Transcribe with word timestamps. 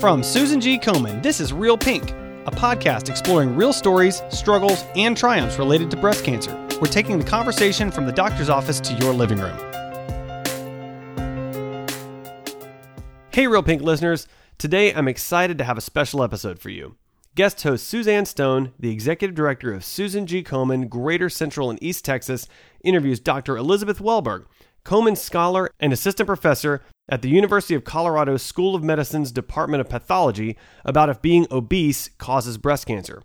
From 0.00 0.22
Susan 0.22 0.60
G. 0.60 0.78
Komen, 0.78 1.24
this 1.24 1.40
is 1.40 1.52
Real 1.52 1.76
Pink, 1.76 2.12
a 2.46 2.52
podcast 2.52 3.08
exploring 3.08 3.56
real 3.56 3.72
stories, 3.72 4.22
struggles, 4.30 4.84
and 4.94 5.16
triumphs 5.16 5.58
related 5.58 5.90
to 5.90 5.96
breast 5.96 6.22
cancer. 6.24 6.52
We're 6.80 6.86
taking 6.86 7.18
the 7.18 7.24
conversation 7.24 7.90
from 7.90 8.06
the 8.06 8.12
doctor's 8.12 8.48
office 8.48 8.78
to 8.78 8.94
your 8.94 9.12
living 9.12 9.38
room. 9.38 9.58
Hey, 13.32 13.48
Real 13.48 13.64
Pink 13.64 13.82
listeners. 13.82 14.28
Today, 14.56 14.94
I'm 14.94 15.08
excited 15.08 15.58
to 15.58 15.64
have 15.64 15.76
a 15.76 15.80
special 15.80 16.22
episode 16.22 16.60
for 16.60 16.70
you. 16.70 16.94
Guest 17.34 17.60
host 17.64 17.88
Suzanne 17.88 18.24
Stone, 18.24 18.74
the 18.78 18.92
executive 18.92 19.34
director 19.34 19.72
of 19.72 19.84
Susan 19.84 20.28
G. 20.28 20.44
Komen 20.44 20.88
Greater 20.88 21.28
Central 21.28 21.70
and 21.70 21.82
East 21.82 22.04
Texas, 22.04 22.46
interviews 22.84 23.18
Dr. 23.18 23.56
Elizabeth 23.56 23.98
Wellberg, 23.98 24.44
Komen 24.84 25.16
scholar 25.16 25.68
and 25.80 25.92
assistant 25.92 26.28
professor 26.28 26.82
at 27.08 27.22
the 27.22 27.28
University 27.28 27.74
of 27.74 27.84
Colorado 27.84 28.36
School 28.36 28.74
of 28.74 28.84
Medicine's 28.84 29.32
Department 29.32 29.80
of 29.80 29.88
Pathology 29.88 30.56
about 30.84 31.08
if 31.08 31.22
being 31.22 31.46
obese 31.50 32.10
causes 32.18 32.58
breast 32.58 32.86
cancer. 32.86 33.22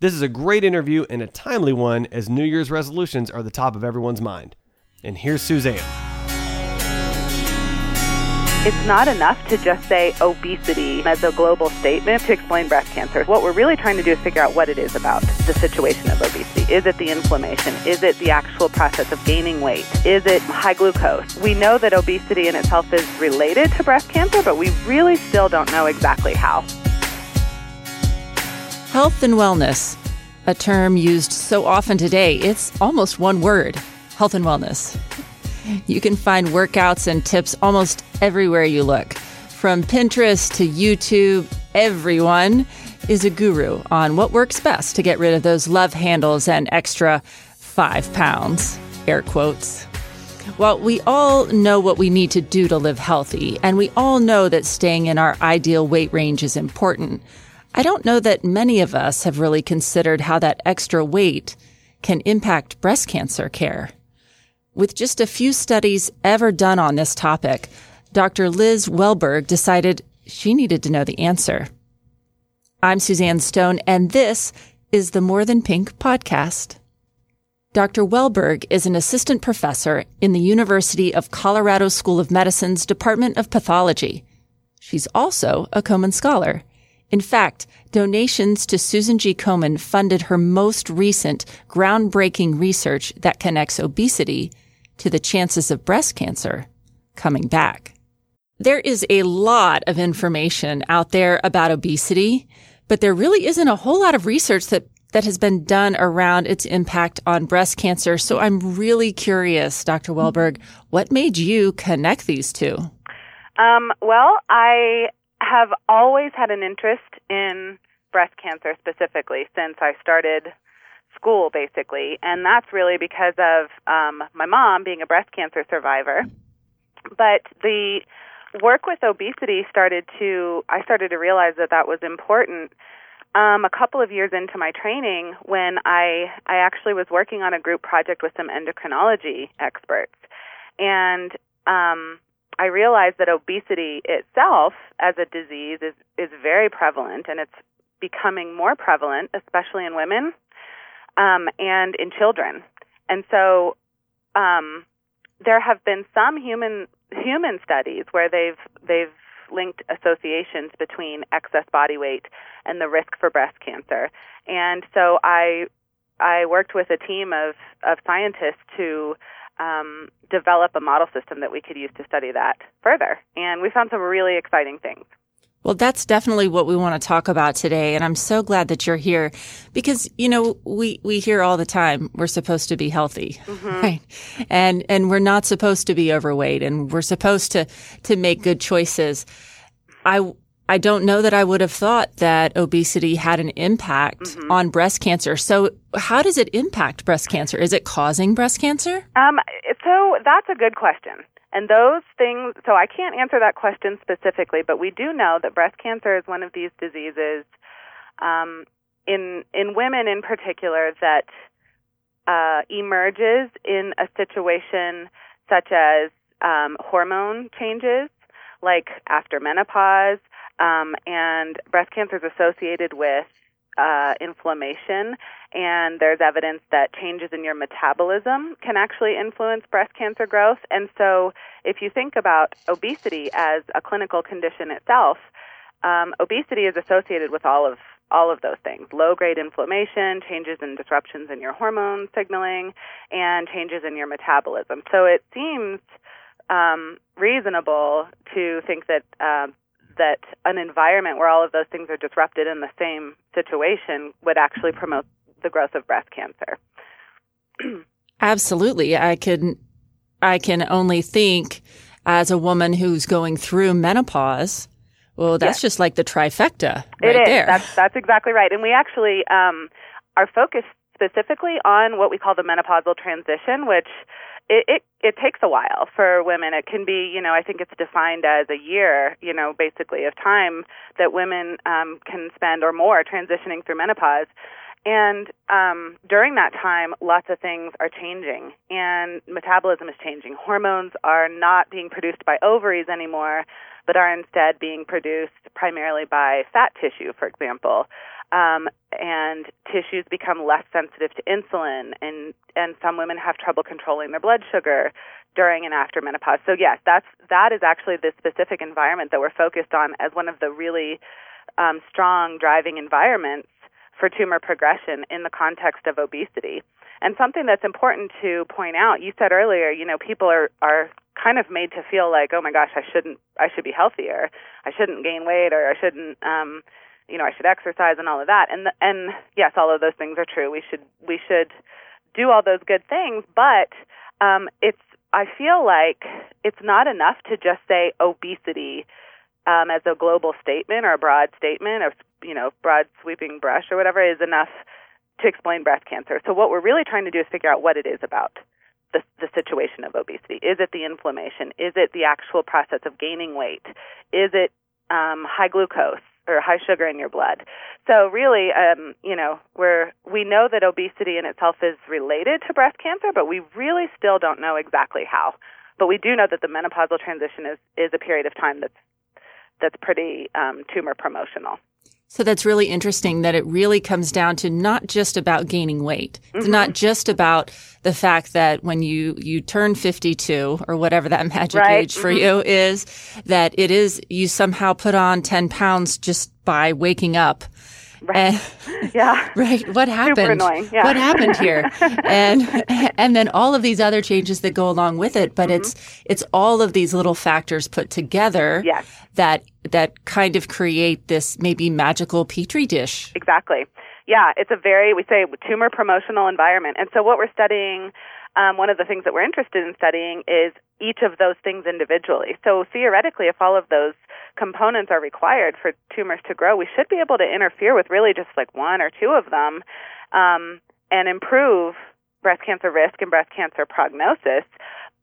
This 0.00 0.14
is 0.14 0.22
a 0.22 0.28
great 0.28 0.64
interview 0.64 1.04
and 1.10 1.20
a 1.22 1.26
timely 1.26 1.72
one 1.72 2.06
as 2.12 2.28
New 2.28 2.44
Year's 2.44 2.70
resolutions 2.70 3.30
are 3.30 3.42
the 3.42 3.50
top 3.50 3.74
of 3.74 3.84
everyone's 3.84 4.20
mind. 4.20 4.54
And 5.02 5.18
here's 5.18 5.42
Suzanne. 5.42 6.07
It's 8.66 8.86
not 8.88 9.06
enough 9.06 9.38
to 9.48 9.56
just 9.56 9.88
say 9.88 10.14
obesity 10.20 11.00
as 11.04 11.22
a 11.22 11.30
global 11.30 11.70
statement 11.70 12.22
to 12.22 12.32
explain 12.32 12.66
breast 12.66 12.90
cancer. 12.90 13.22
What 13.24 13.44
we're 13.44 13.52
really 13.52 13.76
trying 13.76 13.96
to 13.98 14.02
do 14.02 14.10
is 14.10 14.18
figure 14.18 14.42
out 14.42 14.52
what 14.56 14.68
it 14.68 14.78
is 14.78 14.96
about 14.96 15.22
the 15.22 15.54
situation 15.54 16.10
of 16.10 16.20
obesity. 16.20 16.70
Is 16.70 16.84
it 16.84 16.98
the 16.98 17.08
inflammation? 17.08 17.72
Is 17.86 18.02
it 18.02 18.18
the 18.18 18.32
actual 18.32 18.68
process 18.68 19.12
of 19.12 19.24
gaining 19.24 19.60
weight? 19.60 19.86
Is 20.04 20.26
it 20.26 20.42
high 20.42 20.74
glucose? 20.74 21.36
We 21.36 21.54
know 21.54 21.78
that 21.78 21.92
obesity 21.92 22.48
in 22.48 22.56
itself 22.56 22.92
is 22.92 23.08
related 23.20 23.70
to 23.74 23.84
breast 23.84 24.08
cancer, 24.08 24.42
but 24.42 24.58
we 24.58 24.70
really 24.86 25.14
still 25.14 25.48
don't 25.48 25.70
know 25.70 25.86
exactly 25.86 26.34
how. 26.34 26.62
Health 28.90 29.22
and 29.22 29.34
wellness, 29.34 29.96
a 30.48 30.54
term 30.54 30.96
used 30.96 31.30
so 31.30 31.64
often 31.64 31.96
today, 31.96 32.34
it's 32.34 32.78
almost 32.80 33.20
one 33.20 33.40
word 33.40 33.76
health 34.16 34.34
and 34.34 34.44
wellness. 34.44 34.98
You 35.86 36.00
can 36.00 36.16
find 36.16 36.48
workouts 36.48 37.06
and 37.06 37.24
tips 37.24 37.56
almost 37.62 38.04
everywhere 38.20 38.64
you 38.64 38.82
look. 38.82 39.14
From 39.14 39.82
Pinterest 39.82 40.54
to 40.54 40.68
YouTube, 40.68 41.46
everyone 41.74 42.66
is 43.08 43.24
a 43.24 43.30
guru 43.30 43.82
on 43.90 44.16
what 44.16 44.32
works 44.32 44.60
best 44.60 44.96
to 44.96 45.02
get 45.02 45.18
rid 45.18 45.34
of 45.34 45.42
those 45.42 45.66
love 45.66 45.94
handles 45.94 46.48
and 46.48 46.68
extra 46.72 47.22
five 47.56 48.12
pounds, 48.12 48.78
air 49.06 49.22
quotes. 49.22 49.86
Well, 50.56 50.78
we 50.78 51.00
all 51.02 51.46
know 51.46 51.78
what 51.78 51.98
we 51.98 52.08
need 52.08 52.30
to 52.32 52.40
do 52.40 52.68
to 52.68 52.78
live 52.78 52.98
healthy, 52.98 53.58
and 53.62 53.76
we 53.76 53.90
all 53.96 54.18
know 54.18 54.48
that 54.48 54.64
staying 54.64 55.06
in 55.06 55.18
our 55.18 55.36
ideal 55.42 55.86
weight 55.86 56.12
range 56.12 56.42
is 56.42 56.56
important. 56.56 57.22
I 57.74 57.82
don't 57.82 58.04
know 58.04 58.18
that 58.20 58.44
many 58.44 58.80
of 58.80 58.94
us 58.94 59.24
have 59.24 59.40
really 59.40 59.62
considered 59.62 60.22
how 60.22 60.38
that 60.38 60.62
extra 60.64 61.04
weight 61.04 61.54
can 62.02 62.20
impact 62.22 62.80
breast 62.80 63.08
cancer 63.08 63.48
care. 63.48 63.90
With 64.78 64.94
just 64.94 65.20
a 65.20 65.26
few 65.26 65.52
studies 65.52 66.08
ever 66.22 66.52
done 66.52 66.78
on 66.78 66.94
this 66.94 67.12
topic, 67.12 67.68
Dr. 68.12 68.48
Liz 68.48 68.86
Wellberg 68.88 69.48
decided 69.48 70.02
she 70.24 70.54
needed 70.54 70.84
to 70.84 70.92
know 70.92 71.02
the 71.02 71.18
answer. 71.18 71.66
I'm 72.80 73.00
Suzanne 73.00 73.40
Stone, 73.40 73.80
and 73.88 74.12
this 74.12 74.52
is 74.92 75.10
the 75.10 75.20
More 75.20 75.44
Than 75.44 75.62
Pink 75.62 75.98
podcast. 75.98 76.76
Dr. 77.72 78.04
Wellberg 78.04 78.66
is 78.70 78.86
an 78.86 78.94
assistant 78.94 79.42
professor 79.42 80.04
in 80.20 80.30
the 80.30 80.38
University 80.38 81.12
of 81.12 81.32
Colorado 81.32 81.88
School 81.88 82.20
of 82.20 82.30
Medicine's 82.30 82.86
Department 82.86 83.36
of 83.36 83.50
Pathology. 83.50 84.24
She's 84.78 85.08
also 85.12 85.66
a 85.72 85.82
Komen 85.82 86.12
Scholar. 86.12 86.62
In 87.10 87.20
fact, 87.20 87.66
donations 87.90 88.64
to 88.66 88.78
Susan 88.78 89.18
G. 89.18 89.34
Komen 89.34 89.80
funded 89.80 90.22
her 90.22 90.38
most 90.38 90.88
recent 90.88 91.46
groundbreaking 91.68 92.60
research 92.60 93.12
that 93.16 93.40
connects 93.40 93.80
obesity 93.80 94.52
to 94.98 95.10
the 95.10 95.18
chances 95.18 95.70
of 95.70 95.84
breast 95.84 96.14
cancer 96.14 96.66
coming 97.16 97.48
back. 97.48 97.94
There 98.58 98.80
is 98.80 99.06
a 99.08 99.22
lot 99.22 99.84
of 99.86 99.98
information 99.98 100.82
out 100.88 101.10
there 101.10 101.40
about 101.44 101.70
obesity, 101.70 102.48
but 102.88 103.00
there 103.00 103.14
really 103.14 103.46
isn't 103.46 103.68
a 103.68 103.76
whole 103.76 104.00
lot 104.00 104.14
of 104.14 104.26
research 104.26 104.66
that 104.68 104.88
that 105.12 105.24
has 105.24 105.38
been 105.38 105.64
done 105.64 105.96
around 105.96 106.46
its 106.46 106.66
impact 106.66 107.20
on 107.26 107.46
breast 107.46 107.76
cancer. 107.78 108.18
So 108.18 108.38
I'm 108.38 108.76
really 108.76 109.12
curious, 109.12 109.82
Dr. 109.82 110.12
Wellberg, 110.12 110.60
what 110.90 111.10
made 111.10 111.38
you 111.38 111.72
connect 111.72 112.26
these 112.26 112.52
two? 112.52 112.76
Um, 113.58 113.90
well, 114.02 114.36
I 114.50 115.06
have 115.40 115.70
always 115.88 116.32
had 116.34 116.50
an 116.50 116.62
interest 116.62 117.08
in 117.30 117.78
breast 118.12 118.34
cancer 118.42 118.74
specifically 118.78 119.44
since 119.54 119.76
I 119.80 119.92
started 120.00 120.52
school, 121.18 121.50
basically, 121.52 122.18
and 122.22 122.44
that's 122.44 122.72
really 122.72 122.96
because 122.98 123.34
of 123.38 123.66
um, 123.86 124.22
my 124.34 124.46
mom 124.46 124.84
being 124.84 125.02
a 125.02 125.06
breast 125.06 125.30
cancer 125.32 125.64
survivor. 125.68 126.22
But 127.16 127.42
the 127.62 128.00
work 128.62 128.86
with 128.86 129.02
obesity 129.02 129.66
started 129.70 130.04
to, 130.18 130.64
I 130.68 130.82
started 130.82 131.10
to 131.10 131.16
realize 131.16 131.54
that 131.58 131.70
that 131.70 131.86
was 131.86 131.98
important. 132.02 132.72
Um, 133.34 133.64
a 133.64 133.70
couple 133.70 134.00
of 134.00 134.10
years 134.10 134.30
into 134.32 134.56
my 134.56 134.72
training, 134.72 135.34
when 135.42 135.78
I 135.84 136.32
I 136.46 136.56
actually 136.56 136.94
was 136.94 137.06
working 137.10 137.42
on 137.42 137.52
a 137.52 137.60
group 137.60 137.82
project 137.82 138.22
with 138.22 138.32
some 138.36 138.48
endocrinology 138.48 139.50
experts, 139.60 140.16
and 140.78 141.32
um, 141.66 142.18
I 142.58 142.66
realized 142.66 143.16
that 143.18 143.28
obesity 143.28 144.00
itself 144.04 144.72
as 144.98 145.14
a 145.18 145.26
disease 145.26 145.80
is 145.82 145.94
is 146.16 146.30
very 146.42 146.70
prevalent, 146.70 147.26
and 147.28 147.38
it's 147.38 147.52
becoming 148.00 148.56
more 148.56 148.74
prevalent, 148.74 149.30
especially 149.34 149.84
in 149.84 149.94
women 149.94 150.32
um, 151.18 151.48
and 151.58 151.94
in 151.98 152.10
children. 152.16 152.62
And 153.08 153.24
so 153.30 153.76
um, 154.34 154.86
there 155.44 155.60
have 155.60 155.84
been 155.84 156.04
some 156.14 156.40
human 156.40 156.86
human 157.10 157.58
studies 157.62 158.04
where 158.12 158.28
they've 158.30 158.58
they've 158.86 159.12
linked 159.50 159.82
associations 159.88 160.70
between 160.78 161.22
excess 161.32 161.64
body 161.72 161.96
weight 161.96 162.26
and 162.64 162.80
the 162.80 162.88
risk 162.88 163.16
for 163.18 163.30
breast 163.30 163.58
cancer. 163.60 164.10
And 164.46 164.84
so 164.94 165.18
I 165.24 165.66
I 166.20 166.46
worked 166.46 166.74
with 166.74 166.88
a 166.90 166.96
team 166.96 167.32
of 167.32 167.54
of 167.82 167.98
scientists 168.06 168.62
to 168.76 169.16
um, 169.58 170.08
develop 170.30 170.72
a 170.76 170.80
model 170.80 171.08
system 171.12 171.40
that 171.40 171.50
we 171.50 171.60
could 171.60 171.76
use 171.76 171.90
to 171.96 172.04
study 172.04 172.30
that 172.32 172.58
further. 172.82 173.18
And 173.36 173.60
we 173.60 173.70
found 173.70 173.90
some 173.90 174.00
really 174.00 174.36
exciting 174.36 174.78
things. 174.78 175.04
Well, 175.64 175.74
that's 175.74 176.06
definitely 176.06 176.48
what 176.48 176.66
we 176.66 176.76
want 176.76 177.00
to 177.00 177.06
talk 177.06 177.28
about 177.28 177.56
today. 177.56 177.94
And 177.94 178.04
I'm 178.04 178.14
so 178.14 178.42
glad 178.42 178.68
that 178.68 178.86
you're 178.86 178.96
here 178.96 179.32
because, 179.72 180.08
you 180.16 180.28
know, 180.28 180.56
we, 180.64 181.00
we 181.02 181.18
hear 181.18 181.42
all 181.42 181.56
the 181.56 181.66
time 181.66 182.10
we're 182.14 182.26
supposed 182.26 182.68
to 182.68 182.76
be 182.76 182.88
healthy, 182.88 183.40
mm-hmm. 183.44 183.68
right? 183.68 184.00
And, 184.48 184.84
and 184.88 185.10
we're 185.10 185.18
not 185.18 185.44
supposed 185.44 185.86
to 185.88 185.94
be 185.94 186.12
overweight 186.12 186.62
and 186.62 186.90
we're 186.90 187.02
supposed 187.02 187.52
to, 187.52 187.66
to 188.04 188.16
make 188.16 188.42
good 188.42 188.60
choices. 188.60 189.26
I, 190.06 190.32
I 190.70 190.78
don't 190.78 191.04
know 191.04 191.22
that 191.22 191.32
I 191.32 191.44
would 191.44 191.62
have 191.62 191.72
thought 191.72 192.16
that 192.16 192.56
obesity 192.56 193.14
had 193.14 193.40
an 193.40 193.48
impact 193.50 194.20
mm-hmm. 194.20 194.50
on 194.52 194.68
breast 194.68 195.00
cancer. 195.00 195.36
So, 195.36 195.70
how 195.96 196.22
does 196.22 196.36
it 196.36 196.50
impact 196.52 197.06
breast 197.06 197.30
cancer? 197.30 197.56
Is 197.56 197.72
it 197.72 197.84
causing 197.84 198.34
breast 198.34 198.60
cancer? 198.60 199.06
Um, 199.16 199.38
so 199.82 200.16
that's 200.24 200.48
a 200.50 200.54
good 200.54 200.76
question. 200.76 201.12
And 201.52 201.68
those 201.68 202.02
things, 202.18 202.54
so 202.66 202.72
I 202.72 202.86
can't 202.86 203.14
answer 203.14 203.38
that 203.40 203.54
question 203.54 203.98
specifically, 204.02 204.60
but 204.66 204.78
we 204.78 204.90
do 204.90 205.12
know 205.12 205.38
that 205.42 205.54
breast 205.54 205.78
cancer 205.78 206.16
is 206.16 206.24
one 206.26 206.42
of 206.42 206.52
these 206.52 206.70
diseases 206.78 207.44
um, 208.20 208.64
in 209.06 209.44
in 209.54 209.74
women 209.74 210.06
in 210.08 210.20
particular 210.20 210.92
that 211.00 211.24
uh, 212.26 212.62
emerges 212.68 213.50
in 213.64 213.94
a 213.96 214.06
situation 214.16 215.08
such 215.48 215.72
as 215.72 216.10
um, 216.42 216.76
hormone 216.80 217.48
changes, 217.58 218.10
like 218.62 218.88
after 219.08 219.40
menopause, 219.40 220.18
um, 220.58 220.94
and 221.06 221.58
breast 221.70 221.90
cancer 221.90 222.16
is 222.16 222.30
associated 222.34 222.92
with 222.92 223.26
uh, 223.78 224.14
inflammation, 224.20 225.16
and 225.54 226.00
there's 226.00 226.20
evidence 226.20 226.60
that 226.70 226.92
changes 226.92 227.30
in 227.32 227.44
your 227.44 227.54
metabolism 227.54 228.56
can 228.60 228.76
actually 228.76 229.16
influence 229.16 229.64
breast 229.70 229.94
cancer 229.94 230.26
growth. 230.26 230.58
And 230.70 230.88
so, 230.98 231.32
if 231.64 231.80
you 231.80 231.90
think 231.90 232.16
about 232.16 232.54
obesity 232.68 233.30
as 233.32 233.62
a 233.74 233.80
clinical 233.80 234.22
condition 234.22 234.70
itself, 234.70 235.18
um, 235.82 236.14
obesity 236.20 236.62
is 236.62 236.76
associated 236.76 237.30
with 237.30 237.46
all 237.46 237.70
of 237.70 237.78
all 238.10 238.32
of 238.32 238.40
those 238.40 238.56
things 238.64 238.88
low 238.92 239.14
grade 239.14 239.38
inflammation, 239.38 240.20
changes 240.28 240.58
and 240.60 240.76
disruptions 240.76 241.30
in 241.30 241.40
your 241.40 241.52
hormone 241.52 242.08
signaling, 242.14 242.72
and 243.10 243.48
changes 243.48 243.82
in 243.86 243.96
your 243.96 244.06
metabolism. 244.06 244.82
So 244.90 245.04
it 245.04 245.22
seems 245.34 245.80
um, 246.50 246.98
reasonable 247.16 248.08
to 248.34 248.62
think 248.66 248.86
that 248.86 249.02
uh, 249.20 249.48
that 249.98 250.18
an 250.44 250.58
environment 250.58 251.18
where 251.18 251.28
all 251.28 251.44
of 251.44 251.52
those 251.52 251.66
things 251.70 251.88
are 251.90 251.96
disrupted 251.96 252.46
in 252.46 252.60
the 252.60 252.70
same 252.78 253.14
situation 253.34 254.12
would 254.24 254.38
actually 254.38 254.72
promote 254.72 255.06
the 255.42 255.50
growth 255.50 255.74
of 255.74 255.86
breast 255.86 256.08
cancer. 256.10 256.58
Absolutely. 258.20 258.96
I 258.96 259.16
can 259.16 259.56
I 260.22 260.38
can 260.38 260.66
only 260.68 261.02
think 261.02 261.62
as 262.06 262.30
a 262.30 262.38
woman 262.38 262.72
who's 262.72 263.06
going 263.06 263.36
through 263.36 263.74
menopause 263.74 264.68
Well, 265.16 265.38
that's 265.38 265.58
Yes. 265.58 265.62
just 265.62 265.78
like 265.78 265.94
the 265.96 266.04
trifecta 266.04 266.84
It 267.02 267.06
right 267.06 267.16
is. 267.16 267.26
there. 267.26 267.46
That's 267.46 267.68
that's 267.76 267.96
exactly 267.96 268.32
right. 268.32 268.52
And 268.52 268.62
we 268.62 268.72
actually 268.72 269.24
um, 269.30 269.68
are 270.16 270.28
focused 270.32 270.66
specifically 270.94 271.58
on 271.64 271.98
what 271.98 272.10
we 272.10 272.18
call 272.18 272.34
the 272.34 272.42
menopausal 272.42 272.96
transition, 272.96 273.66
which 273.66 273.88
it, 274.48 274.64
it 274.66 274.82
it 275.00 275.14
takes 275.22 275.40
a 275.42 275.48
while 275.48 275.88
for 275.94 276.24
women. 276.24 276.54
It 276.54 276.66
can 276.66 276.84
be, 276.84 277.10
you 277.14 277.20
know, 277.20 277.32
I 277.32 277.42
think 277.42 277.60
it's 277.60 277.70
defined 277.78 278.24
as 278.24 278.46
a 278.50 278.58
year, 278.58 279.16
you 279.20 279.32
know, 279.32 279.54
basically 279.56 280.04
of 280.04 280.16
time 280.16 280.64
that 280.98 281.12
women 281.12 281.58
um, 281.66 282.00
can 282.04 282.30
spend 282.34 282.64
or 282.64 282.72
more 282.72 283.04
transitioning 283.04 283.64
through 283.64 283.76
menopause. 283.76 284.26
And 284.84 285.28
um, 285.50 285.96
during 286.08 286.34
that 286.36 286.52
time, 286.52 286.94
lots 287.00 287.26
of 287.28 287.38
things 287.40 287.72
are 287.78 287.90
changing, 287.90 288.52
and 288.70 289.20
metabolism 289.28 289.88
is 289.88 289.94
changing. 290.02 290.36
Hormones 290.38 290.92
are 291.04 291.28
not 291.28 291.68
being 291.70 291.90
produced 291.90 292.24
by 292.24 292.38
ovaries 292.42 292.88
anymore, 292.88 293.44
but 293.86 293.96
are 293.96 294.12
instead 294.12 294.58
being 294.58 294.84
produced 294.86 295.32
primarily 295.54 296.04
by 296.04 296.42
fat 296.52 296.72
tissue, 296.80 297.12
for 297.18 297.26
example. 297.26 297.86
Um, 298.30 298.68
and 298.92 299.46
tissues 299.72 300.04
become 300.10 300.44
less 300.44 300.64
sensitive 300.72 301.14
to 301.16 301.22
insulin, 301.24 301.92
and 302.02 302.34
and 302.56 302.74
some 302.82 302.98
women 302.98 303.16
have 303.16 303.38
trouble 303.38 303.62
controlling 303.62 304.10
their 304.10 304.20
blood 304.20 304.42
sugar 304.52 304.92
during 305.34 305.64
and 305.64 305.72
after 305.72 306.00
menopause. 306.02 306.38
So 306.44 306.52
yes, 306.58 306.78
that's 306.84 307.06
that 307.30 307.52
is 307.52 307.60
actually 307.62 307.96
the 307.96 308.12
specific 308.18 308.60
environment 308.60 309.12
that 309.12 309.20
we're 309.20 309.32
focused 309.32 309.72
on 309.72 309.94
as 309.98 310.12
one 310.12 310.28
of 310.28 310.40
the 310.40 310.50
really 310.50 311.00
um, 311.56 311.80
strong 311.88 312.36
driving 312.38 312.76
environments 312.76 313.48
for 313.98 314.08
tumor 314.08 314.38
progression 314.38 315.04
in 315.10 315.22
the 315.22 315.30
context 315.30 315.86
of 315.86 315.98
obesity. 315.98 316.62
And 317.00 317.14
something 317.16 317.46
that's 317.46 317.64
important 317.64 318.10
to 318.22 318.44
point 318.50 318.76
out, 318.76 319.00
you 319.00 319.12
said 319.18 319.32
earlier, 319.32 319.70
you 319.70 319.86
know, 319.86 319.96
people 319.98 320.28
are 320.28 320.50
are 320.60 320.90
kind 321.22 321.38
of 321.38 321.50
made 321.50 321.70
to 321.72 321.82
feel 321.90 322.10
like, 322.10 322.30
oh 322.32 322.40
my 322.40 322.52
gosh, 322.52 322.70
I 322.76 322.82
shouldn't, 322.92 323.18
I 323.38 323.48
should 323.54 323.64
be 323.64 323.72
healthier, 323.72 324.30
I 324.64 324.70
shouldn't 324.76 325.02
gain 325.04 325.26
weight, 325.26 325.52
or 325.52 325.68
I 325.68 325.74
shouldn't, 325.80 326.16
um, 326.22 326.62
you 327.08 327.18
know, 327.18 327.24
I 327.24 327.32
should 327.36 327.46
exercise 327.46 327.96
and 327.98 328.08
all 328.08 328.20
of 328.20 328.26
that. 328.26 328.46
And 328.50 328.68
and 328.80 329.10
yes, 329.36 329.52
all 329.56 329.74
of 329.74 329.80
those 329.80 329.94
things 329.98 330.18
are 330.18 330.26
true. 330.26 330.50
We 330.50 330.62
should 330.68 330.82
we 331.06 331.18
should 331.26 331.50
do 332.14 332.30
all 332.30 332.42
those 332.44 332.60
good 332.66 332.82
things, 332.88 333.24
but 333.34 333.72
um, 334.20 334.48
it's 334.60 334.78
I 335.12 335.24
feel 335.38 335.64
like 335.64 336.04
it's 336.44 336.60
not 336.62 336.86
enough 336.86 337.16
to 337.30 337.36
just 337.36 337.60
say 337.66 337.92
obesity 338.00 338.84
um, 339.46 339.70
as 339.70 339.82
a 339.86 339.94
global 339.94 340.34
statement 340.42 340.84
or 340.84 340.92
a 340.92 340.98
broad 340.98 341.30
statement 341.36 341.82
or 341.82 341.94
you 342.22 342.34
know 342.34 342.50
broad 342.62 342.86
sweeping 343.02 343.38
brush 343.40 343.64
or 343.70 343.76
whatever 343.76 344.02
is 344.02 344.20
enough 344.20 344.52
to 345.20 345.28
explain 345.28 345.64
breast 345.64 345.84
cancer. 345.86 346.20
So 346.26 346.32
what 346.32 346.50
we're 346.50 346.60
really 346.60 346.84
trying 346.84 347.04
to 347.06 347.10
do 347.10 347.20
is 347.20 347.26
figure 347.32 347.50
out 347.50 347.62
what 347.62 347.76
it 347.76 347.86
is 347.86 347.98
about 348.02 348.38
the 348.92 349.00
the 349.20 349.28
situation 349.34 349.84
of 349.84 349.94
obesity. 349.94 350.36
Is 350.44 350.58
it 350.60 350.70
the 350.72 350.84
inflammation? 350.84 351.52
Is 351.58 351.72
it 351.76 351.92
the 351.92 352.04
actual 352.04 352.42
process 352.42 352.80
of 352.84 352.98
gaining 352.98 353.34
weight? 353.34 353.64
Is 354.12 354.30
it 354.34 354.52
um, 354.90 355.24
high 355.28 355.48
glucose 355.48 356.04
or 356.28 356.40
high 356.40 356.58
sugar 356.64 356.86
in 356.86 356.98
your 356.98 357.08
blood? 357.08 357.42
So 357.86 358.08
really, 358.08 358.50
um, 358.52 358.94
you 359.02 359.16
know, 359.16 359.38
we're 359.56 359.92
we 360.10 360.24
know 360.24 360.48
that 360.52 360.62
obesity 360.62 361.18
in 361.18 361.24
itself 361.24 361.56
is 361.62 361.76
related 361.88 362.42
to 362.46 362.54
breast 362.54 362.76
cancer, 362.78 363.08
but 363.14 363.26
we 363.26 363.40
really 363.56 363.86
still 363.96 364.18
don't 364.18 364.40
know 364.40 364.56
exactly 364.56 365.04
how. 365.10 365.34
But 365.78 365.86
we 365.86 365.96
do 365.96 366.14
know 366.14 366.26
that 366.30 366.40
the 366.40 366.48
menopausal 366.48 366.98
transition 366.98 367.46
is 367.46 367.58
is 367.76 367.90
a 367.94 367.98
period 367.98 368.26
of 368.26 368.34
time 368.34 368.60
that's 368.60 368.74
that's 369.60 369.76
pretty 369.80 370.28
um, 370.34 370.62
tumor 370.72 370.94
promotional. 370.94 371.58
So 372.10 372.24
that's 372.24 372.46
really 372.46 372.66
interesting 372.66 373.20
that 373.22 373.34
it 373.34 373.44
really 373.44 373.80
comes 373.80 374.10
down 374.10 374.36
to 374.36 374.48
not 374.48 374.86
just 374.86 375.18
about 375.18 375.46
gaining 375.46 375.84
weight. 375.84 376.18
It's 376.32 376.44
Mm-hmm. 376.44 376.52
not 376.52 376.72
just 376.72 377.08
about 377.08 377.50
the 377.82 377.92
fact 377.92 378.32
that 378.32 378.64
when 378.64 378.80
you, 378.82 379.14
you 379.18 379.42
turn 379.42 379.74
52 379.74 380.60
or 380.66 380.76
whatever 380.76 381.08
that 381.10 381.26
magic 381.34 381.60
Right. 381.60 381.82
age 381.84 381.94
for 381.96 382.10
you 382.10 382.40
is, 382.40 382.86
that 383.26 383.54
it 383.58 383.70
is, 383.70 384.00
you 384.08 384.26
somehow 384.26 384.72
put 384.72 384.94
on 384.94 385.20
10 385.20 385.50
pounds 385.50 385.98
just 385.98 386.32
by 386.46 386.72
waking 386.72 387.16
up. 387.18 387.44
Right. 388.02 388.16
And- 388.16 388.40
Yeah. 388.94 389.28
Right. 389.34 389.68
What 389.74 389.88
happened? 389.88 390.40
yeah. 390.72 390.84
What 390.84 390.96
happened 390.96 391.36
here? 391.36 391.68
and 392.04 392.64
and 392.96 393.16
then 393.16 393.28
all 393.30 393.54
of 393.54 393.62
these 393.62 393.80
other 393.80 394.00
changes 394.00 394.40
that 394.42 394.54
go 394.54 394.70
along 394.70 394.98
with 394.98 395.16
it. 395.16 395.34
But 395.34 395.50
it's 395.50 395.74
it's 396.04 396.22
all 396.32 396.62
of 396.62 396.72
these 396.74 396.94
little 396.94 397.14
factors 397.14 397.66
put 397.68 397.90
together 397.90 398.58
Mm-hmm. 398.58 398.66
Yes. 398.68 398.86
that 399.14 399.42
that 399.70 400.04
kind 400.04 400.36
of 400.36 400.46
create 400.48 401.08
this 401.08 401.38
maybe 401.40 401.70
magical 401.70 402.24
petri 402.24 402.66
dish. 402.66 403.12
Exactly. 403.16 403.66
Yeah, 404.06 404.32
it's 404.36 404.50
a 404.50 404.56
very 404.56 404.94
we 404.94 405.04
say 405.08 405.26
tumor 405.46 405.68
promotional 405.70 406.28
environment, 406.28 406.76
and 406.78 406.88
so 406.94 407.02
what 407.02 407.18
we're 407.18 407.32
studying. 407.32 407.90
Um, 408.36 408.56
one 408.56 408.70
of 408.70 408.76
the 408.76 408.84
things 408.84 409.02
that 409.02 409.12
we're 409.12 409.24
interested 409.24 409.66
in 409.66 409.74
studying 409.76 410.22
is 410.28 410.52
each 410.80 410.98
of 411.02 411.18
those 411.18 411.34
things 411.42 411.66
individually. 411.66 412.36
So 412.44 412.64
theoretically, 412.72 413.26
if 413.26 413.34
all 413.42 413.56
of 413.58 413.64
those 413.68 413.94
components 414.38 414.90
are 414.90 415.00
required 415.00 415.56
for 415.60 415.72
tumors 415.94 416.20
to 416.28 416.34
grow, 416.34 416.56
we 416.56 416.68
should 416.76 416.88
be 416.88 417.00
able 417.04 417.18
to 417.18 417.24
interfere 417.24 417.74
with 417.74 417.90
really 417.90 418.14
just 418.14 418.28
like 418.36 418.54
one 418.54 418.80
or 418.80 418.90
two 419.00 419.10
of 419.10 419.30
them, 419.30 419.62
um, 420.12 420.60
and 420.90 421.08
improve 421.08 421.74
breast 422.22 422.42
cancer 422.42 422.70
risk 422.70 423.00
and 423.00 423.10
breast 423.10 423.30
cancer 423.34 423.66
prognosis. 423.66 424.44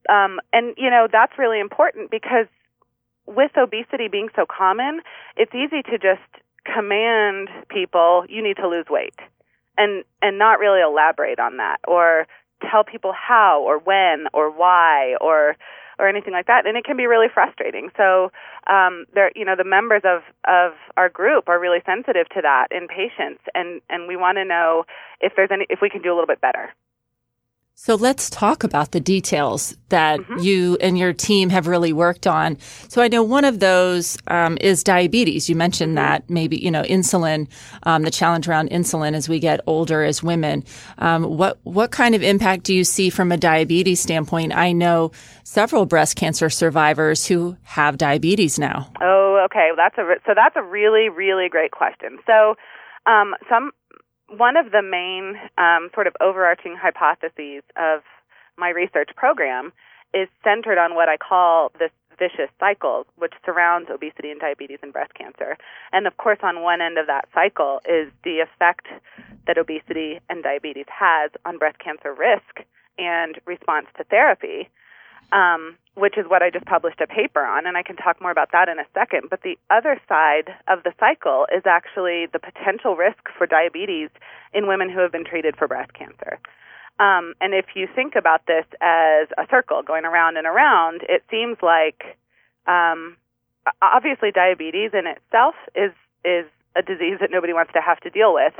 Um, 0.09 0.39
and 0.53 0.73
you 0.77 0.89
know 0.89 1.07
that's 1.11 1.33
really 1.37 1.59
important 1.59 2.11
because 2.11 2.47
with 3.25 3.51
obesity 3.57 4.07
being 4.07 4.29
so 4.35 4.45
common, 4.45 5.01
it's 5.35 5.53
easy 5.53 5.81
to 5.83 5.97
just 5.97 6.21
command 6.65 7.49
people 7.69 8.25
you 8.29 8.41
need 8.41 8.57
to 8.57 8.67
lose 8.67 8.85
weight 8.89 9.19
and 9.77 10.03
and 10.21 10.37
not 10.37 10.59
really 10.59 10.81
elaborate 10.81 11.39
on 11.39 11.57
that 11.57 11.77
or 11.87 12.27
tell 12.69 12.83
people 12.83 13.13
how 13.13 13.61
or 13.61 13.79
when 13.79 14.25
or 14.33 14.49
why 14.49 15.15
or 15.21 15.55
or 15.99 16.07
anything 16.07 16.33
like 16.33 16.47
that 16.47 16.65
and 16.65 16.77
it 16.77 16.83
can 16.85 16.97
be 16.97 17.07
really 17.07 17.27
frustrating. 17.33 17.89
So 17.97 18.31
um 18.67 19.05
there 19.13 19.31
you 19.35 19.45
know 19.45 19.55
the 19.55 19.63
members 19.63 20.01
of 20.03 20.21
of 20.47 20.73
our 20.97 21.09
group 21.09 21.49
are 21.49 21.59
really 21.59 21.81
sensitive 21.85 22.27
to 22.29 22.41
that 22.41 22.67
in 22.71 22.87
patients 22.87 23.41
and 23.53 23.81
and 23.89 24.07
we 24.07 24.15
want 24.15 24.37
to 24.37 24.45
know 24.45 24.85
if 25.21 25.33
there's 25.35 25.51
any 25.51 25.65
if 25.69 25.79
we 25.81 25.89
can 25.89 26.01
do 26.01 26.09
a 26.09 26.15
little 26.15 26.27
bit 26.27 26.41
better 26.41 26.73
So 27.77 27.95
let's 27.95 28.29
talk 28.29 28.63
about 28.63 28.93
the 28.93 29.01
details 29.01 29.75
that 29.89 30.19
Mm-hmm. 30.21 30.39
you 30.39 30.77
and 30.79 30.97
your 30.97 31.11
team 31.13 31.49
have 31.49 31.67
really 31.67 31.91
worked 31.91 32.25
on. 32.25 32.57
So 32.87 33.01
I 33.01 33.09
know 33.09 33.21
one 33.21 33.43
of 33.43 33.59
those 33.59 34.17
um, 34.27 34.57
is 34.61 34.81
diabetes. 34.83 35.49
You 35.49 35.55
mentioned 35.57 35.89
Mm-hmm. 35.97 36.05
that 36.07 36.29
maybe 36.29 36.57
you 36.57 36.71
know 36.71 36.83
insulin, 36.83 37.47
um, 37.83 38.03
the 38.03 38.11
challenge 38.11 38.47
around 38.47 38.69
insulin 38.69 39.13
as 39.13 39.27
we 39.27 39.39
get 39.39 39.59
older 39.67 40.03
as 40.03 40.23
women. 40.23 40.63
Um, 40.99 41.23
what 41.37 41.59
what 41.63 41.91
kind 41.91 42.15
of 42.15 42.23
impact 42.23 42.63
do 42.63 42.73
you 42.73 42.85
see 42.85 43.09
from 43.09 43.31
a 43.31 43.37
diabetes 43.37 43.99
standpoint? 43.99 44.55
I 44.55 44.71
know 44.71 45.11
several 45.43 45.85
breast 45.85 46.15
cancer 46.15 46.49
survivors 46.49 47.25
who 47.27 47.57
have 47.63 47.97
diabetes 47.97 48.57
now. 48.57 48.89
Oh, 49.01 49.45
okay. 49.45 49.71
That's 49.75 49.95
a 49.97 50.05
re- 50.05 50.19
so 50.25 50.31
that's 50.33 50.55
a 50.55 50.63
really 50.63 51.09
really 51.09 51.49
great 51.49 51.71
question. 51.71 52.19
So, 52.25 52.55
um, 53.05 53.35
some 53.49 53.71
one 54.37 54.57
of 54.57 54.71
the 54.71 54.81
main 54.81 55.35
um, 55.57 55.89
sort 55.93 56.07
of 56.07 56.15
overarching 56.21 56.75
hypotheses 56.75 57.63
of 57.75 58.01
my 58.57 58.69
research 58.69 59.09
program 59.15 59.73
is 60.13 60.27
centered 60.43 60.77
on 60.77 60.95
what 60.95 61.09
I 61.09 61.17
call 61.17 61.71
this 61.79 61.91
vicious 62.17 62.49
cycle, 62.59 63.05
which 63.17 63.33
surrounds 63.45 63.89
obesity 63.91 64.31
and 64.31 64.39
diabetes 64.39 64.79
and 64.81 64.93
breast 64.93 65.13
cancer. 65.13 65.57
And 65.91 66.07
of 66.07 66.15
course, 66.17 66.39
on 66.43 66.61
one 66.61 66.81
end 66.81 66.97
of 66.97 67.07
that 67.07 67.27
cycle 67.33 67.81
is 67.87 68.11
the 68.23 68.39
effect 68.39 68.87
that 69.47 69.57
obesity 69.57 70.19
and 70.29 70.41
diabetes 70.41 70.85
has 70.87 71.31
on 71.45 71.57
breast 71.57 71.79
cancer 71.79 72.13
risk 72.13 72.65
and 72.97 73.39
response 73.45 73.87
to 73.97 74.03
therapy 74.05 74.69
um, 75.31 75.75
which 75.95 76.17
is 76.17 76.25
what 76.27 76.41
I 76.41 76.49
just 76.49 76.65
published 76.65 76.99
a 77.01 77.07
paper 77.07 77.43
on, 77.45 77.65
and 77.65 77.77
I 77.77 77.83
can 77.83 77.95
talk 77.95 78.21
more 78.21 78.31
about 78.31 78.51
that 78.51 78.67
in 78.69 78.79
a 78.79 78.85
second. 78.93 79.29
But 79.29 79.41
the 79.43 79.57
other 79.69 79.99
side 80.07 80.53
of 80.67 80.83
the 80.83 80.93
cycle 80.99 81.47
is 81.55 81.63
actually 81.65 82.27
the 82.31 82.39
potential 82.39 82.95
risk 82.95 83.29
for 83.37 83.47
diabetes 83.47 84.09
in 84.53 84.67
women 84.67 84.89
who 84.89 84.99
have 84.99 85.11
been 85.11 85.25
treated 85.25 85.55
for 85.55 85.67
breast 85.67 85.93
cancer. 85.93 86.39
Um, 86.99 87.33
and 87.41 87.53
if 87.53 87.65
you 87.75 87.87
think 87.93 88.15
about 88.15 88.45
this 88.47 88.65
as 88.81 89.27
a 89.37 89.45
circle 89.49 89.81
going 89.83 90.05
around 90.05 90.37
and 90.37 90.47
around, 90.47 91.01
it 91.09 91.23
seems 91.29 91.57
like 91.61 92.17
um, 92.67 93.17
obviously 93.81 94.31
diabetes 94.31 94.91
in 94.93 95.07
itself 95.07 95.55
is 95.75 95.91
is 96.23 96.45
a 96.75 96.81
disease 96.81 97.17
that 97.21 97.31
nobody 97.31 97.53
wants 97.53 97.71
to 97.73 97.81
have 97.81 97.99
to 98.01 98.09
deal 98.09 98.33
with. 98.33 98.53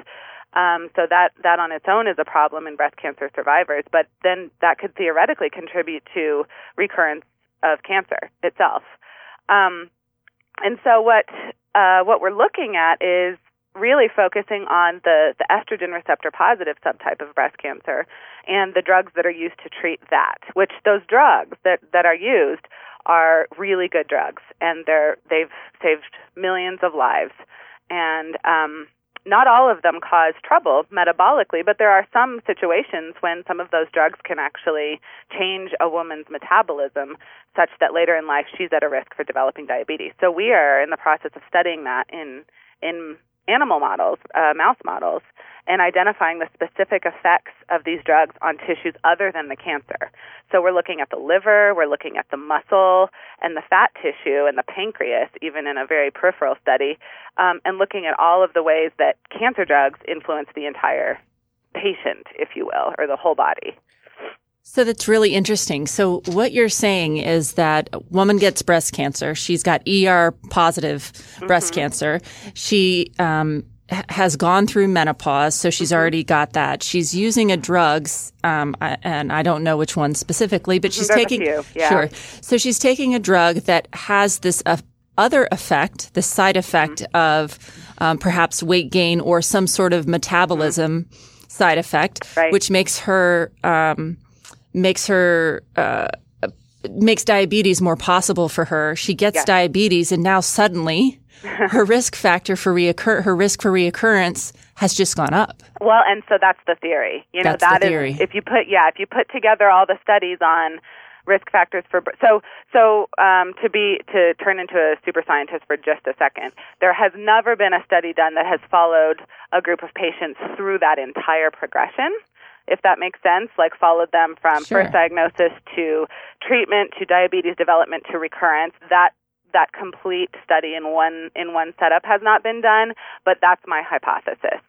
Um, 0.56 0.90
so 0.96 1.04
that 1.10 1.30
that 1.44 1.60
on 1.60 1.72
its 1.72 1.86
own 1.88 2.08
is 2.08 2.16
a 2.18 2.24
problem 2.24 2.66
in 2.66 2.78
breast 2.78 2.96
cancer 2.96 3.30
survivors, 3.36 3.84
but 3.92 4.08
then 4.24 4.50
that 4.62 4.78
could 4.78 4.96
theoretically 4.96 5.50
contribute 5.50 6.04
to 6.14 6.46
recurrence 6.78 7.26
of 7.62 7.84
cancer 7.84 8.32
itself. 8.42 8.84
Um, 9.50 9.90
and 10.64 10.80
so 10.84 11.02
what 11.02 11.26
uh, 11.76 12.04
what 12.04 12.22
we're 12.22 12.36
looking 12.36 12.76
at 12.78 13.04
is 13.04 13.38
really 13.76 14.08
focusing 14.08 14.64
on 14.72 15.02
the, 15.04 15.36
the 15.38 15.46
estrogen 15.52 15.94
receptor 15.94 16.32
positive 16.32 16.78
subtype 16.86 17.22
of 17.22 17.36
breast 17.36 17.58
cancer 17.58 18.08
and 18.48 18.74
the 18.74 18.82
drugs 18.82 19.12
that 19.16 19.26
are 19.26 19.32
used 19.32 19.58
to 19.62 19.70
treat 19.70 20.00
that, 20.10 20.38
which 20.54 20.72
those 20.86 21.02
drugs 21.08 21.58
that, 21.66 21.80
that 21.92 22.06
are 22.06 22.16
used 22.16 22.66
are 23.06 23.48
really 23.58 23.88
good 23.88 24.08
drugs 24.08 24.42
and 24.62 24.86
they're 24.88 25.18
they've 25.30 25.52
saved 25.82 26.02
millions 26.36 26.80
of 26.82 26.96
lives 26.96 27.34
and 27.90 28.38
um, 28.46 28.88
not 29.26 29.48
all 29.48 29.70
of 29.70 29.82
them 29.82 30.00
cause 30.00 30.34
trouble 30.44 30.84
metabolically, 30.92 31.66
but 31.66 31.78
there 31.80 31.92
are 31.92 32.08
some 32.14 32.42
situations 32.46 33.16
when 33.22 33.44
some 33.48 33.60
of 33.60 33.72
those 33.72 33.88
drugs 33.92 34.20
can 34.24 34.38
actually 34.40 35.02
change 35.38 35.72
a 35.82 35.90
woman's 35.90 36.26
metabolism 36.30 37.18
such 37.56 37.70
that 37.80 37.94
later 37.94 38.16
in 38.16 38.28
life 38.28 38.46
she's 38.56 38.70
at 38.76 38.84
a 38.84 38.90
risk 38.90 39.16
for 39.16 39.24
developing 39.24 39.66
diabetes. 39.66 40.14
So 40.22 40.32
we 40.32 40.52
are 40.52 40.82
in 40.82 40.90
the 40.90 40.98
process 40.98 41.32
of 41.36 41.42
studying 41.50 41.84
that 41.86 42.06
in 42.12 42.44
in 42.82 43.18
animal 43.48 43.80
models, 43.80 44.20
uh, 44.34 44.54
mouse 44.56 44.78
models, 44.84 45.22
and 45.68 45.82
identifying 45.82 46.40
the 46.40 46.48
specific 46.54 47.04
effects 47.06 47.54
of 47.70 47.84
these 47.86 48.00
drugs 48.06 48.36
on 48.42 48.58
tissues 48.58 48.94
other 49.04 49.32
than 49.34 49.48
the 49.48 49.56
cancer. 49.56 50.12
So 50.52 50.62
we're 50.62 50.74
looking 50.74 51.02
at 51.02 51.10
the 51.10 51.18
liver, 51.18 51.74
we're 51.74 51.90
looking 51.90 52.18
at 52.18 52.28
the 52.30 52.38
muscle 52.38 53.10
and 53.42 53.58
the 53.58 53.64
fat 53.68 53.92
tissue 53.96 54.46
and 54.46 54.58
the 54.58 54.64
pancreas, 54.64 55.30
even 55.42 55.66
in 55.66 55.78
a 55.78 55.86
very 55.86 56.12
peripheral 56.12 56.56
study, 56.62 56.98
um, 57.38 57.62
and 57.66 57.78
looking 57.78 58.06
at 58.06 58.18
all 58.20 58.44
of 58.44 58.54
the 58.54 58.62
ways 58.62 58.92
that 59.00 59.18
cancer 59.32 59.66
drugs 59.66 60.00
influence 60.08 60.50
the 60.56 60.66
entire 60.68 61.20
patient, 61.74 62.28
if 62.36 62.50
you 62.56 62.66
will, 62.66 62.94
or 62.98 63.08
the 63.08 63.18
whole 63.18 63.36
body. 63.36 63.76
So 64.68 64.84
that's 64.84 65.08
really 65.08 65.34
interesting. 65.34 65.86
So 65.86 66.22
what 66.26 66.52
you're 66.52 66.70
saying 66.70 67.18
is 67.18 67.54
that 67.54 67.88
a 67.94 68.00
woman 68.10 68.38
gets 68.38 68.64
breast 68.64 68.94
cancer. 68.94 69.36
She's 69.36 69.62
got 69.62 69.88
ER 69.88 70.32
positive 70.50 71.14
mm-hmm. 71.14 71.48
breast 71.48 71.72
cancer. 71.72 72.20
She 72.56 73.14
um, 73.20 73.64
has 74.10 74.36
gone 74.36 74.66
through 74.66 74.88
menopause, 74.88 75.54
so 75.54 75.70
she's 75.70 75.92
mm-hmm. 75.92 76.00
already 76.00 76.24
got 76.24 76.54
that. 76.54 76.82
She's 76.82 77.14
using 77.14 77.52
a 77.52 77.58
drugs, 77.58 78.34
um, 78.44 78.76
and 78.82 79.32
I 79.32 79.44
don't 79.44 79.64
know 79.64 79.78
which 79.78 79.96
one 79.96 80.16
specifically, 80.16 80.80
but 80.80 80.92
she's 80.92 81.08
There's 81.08 81.20
taking 81.20 81.44
yeah. 81.44 81.90
sure. 81.90 82.10
So 82.42 82.58
she's 82.58 82.80
taking 82.80 83.14
a 83.14 83.20
drug 83.20 83.58
that 83.68 83.88
has 83.94 84.40
this 84.40 84.64
uh, 84.66 84.78
other 85.16 85.48
effect, 85.52 86.16
the 86.16 86.24
side 86.24 86.58
effect 86.58 87.04
mm-hmm. 87.04 87.16
of 87.16 87.60
um, 88.00 88.18
perhaps 88.18 88.64
weight 88.64 88.92
gain 88.92 89.20
or 89.20 89.44
some 89.44 89.68
sort 89.68 89.94
of 89.94 90.08
metabolism 90.08 91.04
mm-hmm. 91.04 91.48
side 91.48 91.78
effect, 91.78 92.36
right. 92.36 92.52
which 92.52 92.72
makes 92.72 92.98
her 93.00 93.52
um, 93.64 94.18
makes 94.76 95.08
her. 95.08 95.64
Uh, 95.76 96.08
makes 96.92 97.24
diabetes 97.24 97.82
more 97.82 97.96
possible 97.96 98.48
for 98.48 98.66
her. 98.66 98.96
She 98.96 99.16
gets 99.16 99.36
yes. 99.36 99.46
diabetes 99.46 100.12
and 100.12 100.22
now 100.22 100.40
suddenly 100.40 101.20
her 101.44 101.84
risk 101.84 102.16
factor 102.16 102.56
for 102.56 102.74
reoccur 102.74 103.24
her 103.24 103.36
risk 103.36 103.62
for 103.62 103.72
reoccurrence 103.72 104.54
has 104.76 104.94
just 104.94 105.16
gone 105.16 105.34
up. 105.34 105.64
Well, 105.82 106.04
and 106.08 106.22
so 106.30 106.38
that's 106.40 106.60
the 106.68 106.76
theory. 106.76 107.26
You 107.34 107.44
know, 107.44 107.52
that's 107.52 107.62
that 107.62 107.82
the 107.82 107.88
theory. 107.88 108.12
Is, 108.12 108.20
if 108.20 108.34
you 108.34 108.42
put 108.42 108.68
yeah, 108.68 108.88
if 108.88 109.00
you 109.00 109.08
put 109.08 109.32
together 109.32 109.70
all 109.70 109.86
the 109.86 109.98
studies 110.02 110.40
on 110.42 110.80
risk 111.26 111.50
factors 111.52 111.84
for 111.90 112.04
so 112.22 112.42
so 112.72 113.10
um, 113.18 113.54
to 113.62 113.70
be 113.70 114.00
to 114.12 114.34
turn 114.36 114.60
into 114.60 114.76
a 114.76 114.96
super 115.04 115.24
scientist 115.26 115.64
for 115.66 115.76
just 115.76 116.06
a 116.06 116.14
second 116.18 116.52
there 116.82 116.94
has 116.94 117.12
never 117.18 117.56
been 117.56 117.74
a 117.74 117.84
study 117.84 118.14
done 118.14 118.36
that 118.36 118.46
has 118.46 118.60
followed 118.70 119.22
a 119.52 119.62
group 119.62 119.82
of 119.82 119.90
patients 119.96 120.40
through 120.56 120.78
that 120.78 121.00
entire 121.00 121.50
progression 121.50 122.14
if 122.68 122.82
that 122.82 123.00
makes 123.00 123.20
sense 123.22 123.50
like 123.58 123.74
followed 123.80 124.12
them 124.12 124.36
from 124.42 124.64
sure. 124.66 124.82
first 124.82 124.94
diagnosis 124.94 125.52
to 125.76 126.08
treatment 126.42 126.92
to 126.98 127.06
diabetes 127.06 127.56
development 127.58 128.04
to 128.12 128.18
recurrence 128.18 128.74
that 128.90 129.12
that 129.56 129.72
complete 129.72 130.30
study 130.44 130.76
in 130.76 130.92
one 130.92 131.32
in 131.34 131.54
one 131.54 131.74
setup 131.80 132.04
has 132.06 132.22
not 132.22 132.44
been 132.44 132.62
done, 132.62 132.92
but 133.24 133.38
that's 133.42 133.62
my 133.66 133.82
hypothesis, 133.82 134.62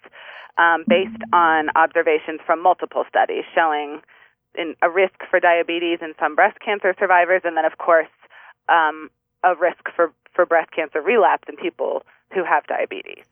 um, 0.58 0.84
based 0.88 1.20
on 1.32 1.68
observations 1.74 2.40
from 2.46 2.62
multiple 2.62 3.04
studies 3.08 3.42
showing 3.52 4.00
in, 4.54 4.76
a 4.82 4.88
risk 4.88 5.26
for 5.28 5.40
diabetes 5.40 5.98
in 6.00 6.14
some 6.20 6.36
breast 6.36 6.58
cancer 6.64 6.94
survivors, 6.98 7.42
and 7.44 7.56
then 7.56 7.64
of 7.64 7.78
course 7.78 8.14
um, 8.68 9.10
a 9.42 9.54
risk 9.56 9.90
for 9.94 10.12
for 10.32 10.46
breast 10.46 10.70
cancer 10.70 11.02
relapse 11.02 11.48
in 11.48 11.56
people 11.56 12.02
who 12.32 12.44
have 12.44 12.64
diabetes. 12.66 13.24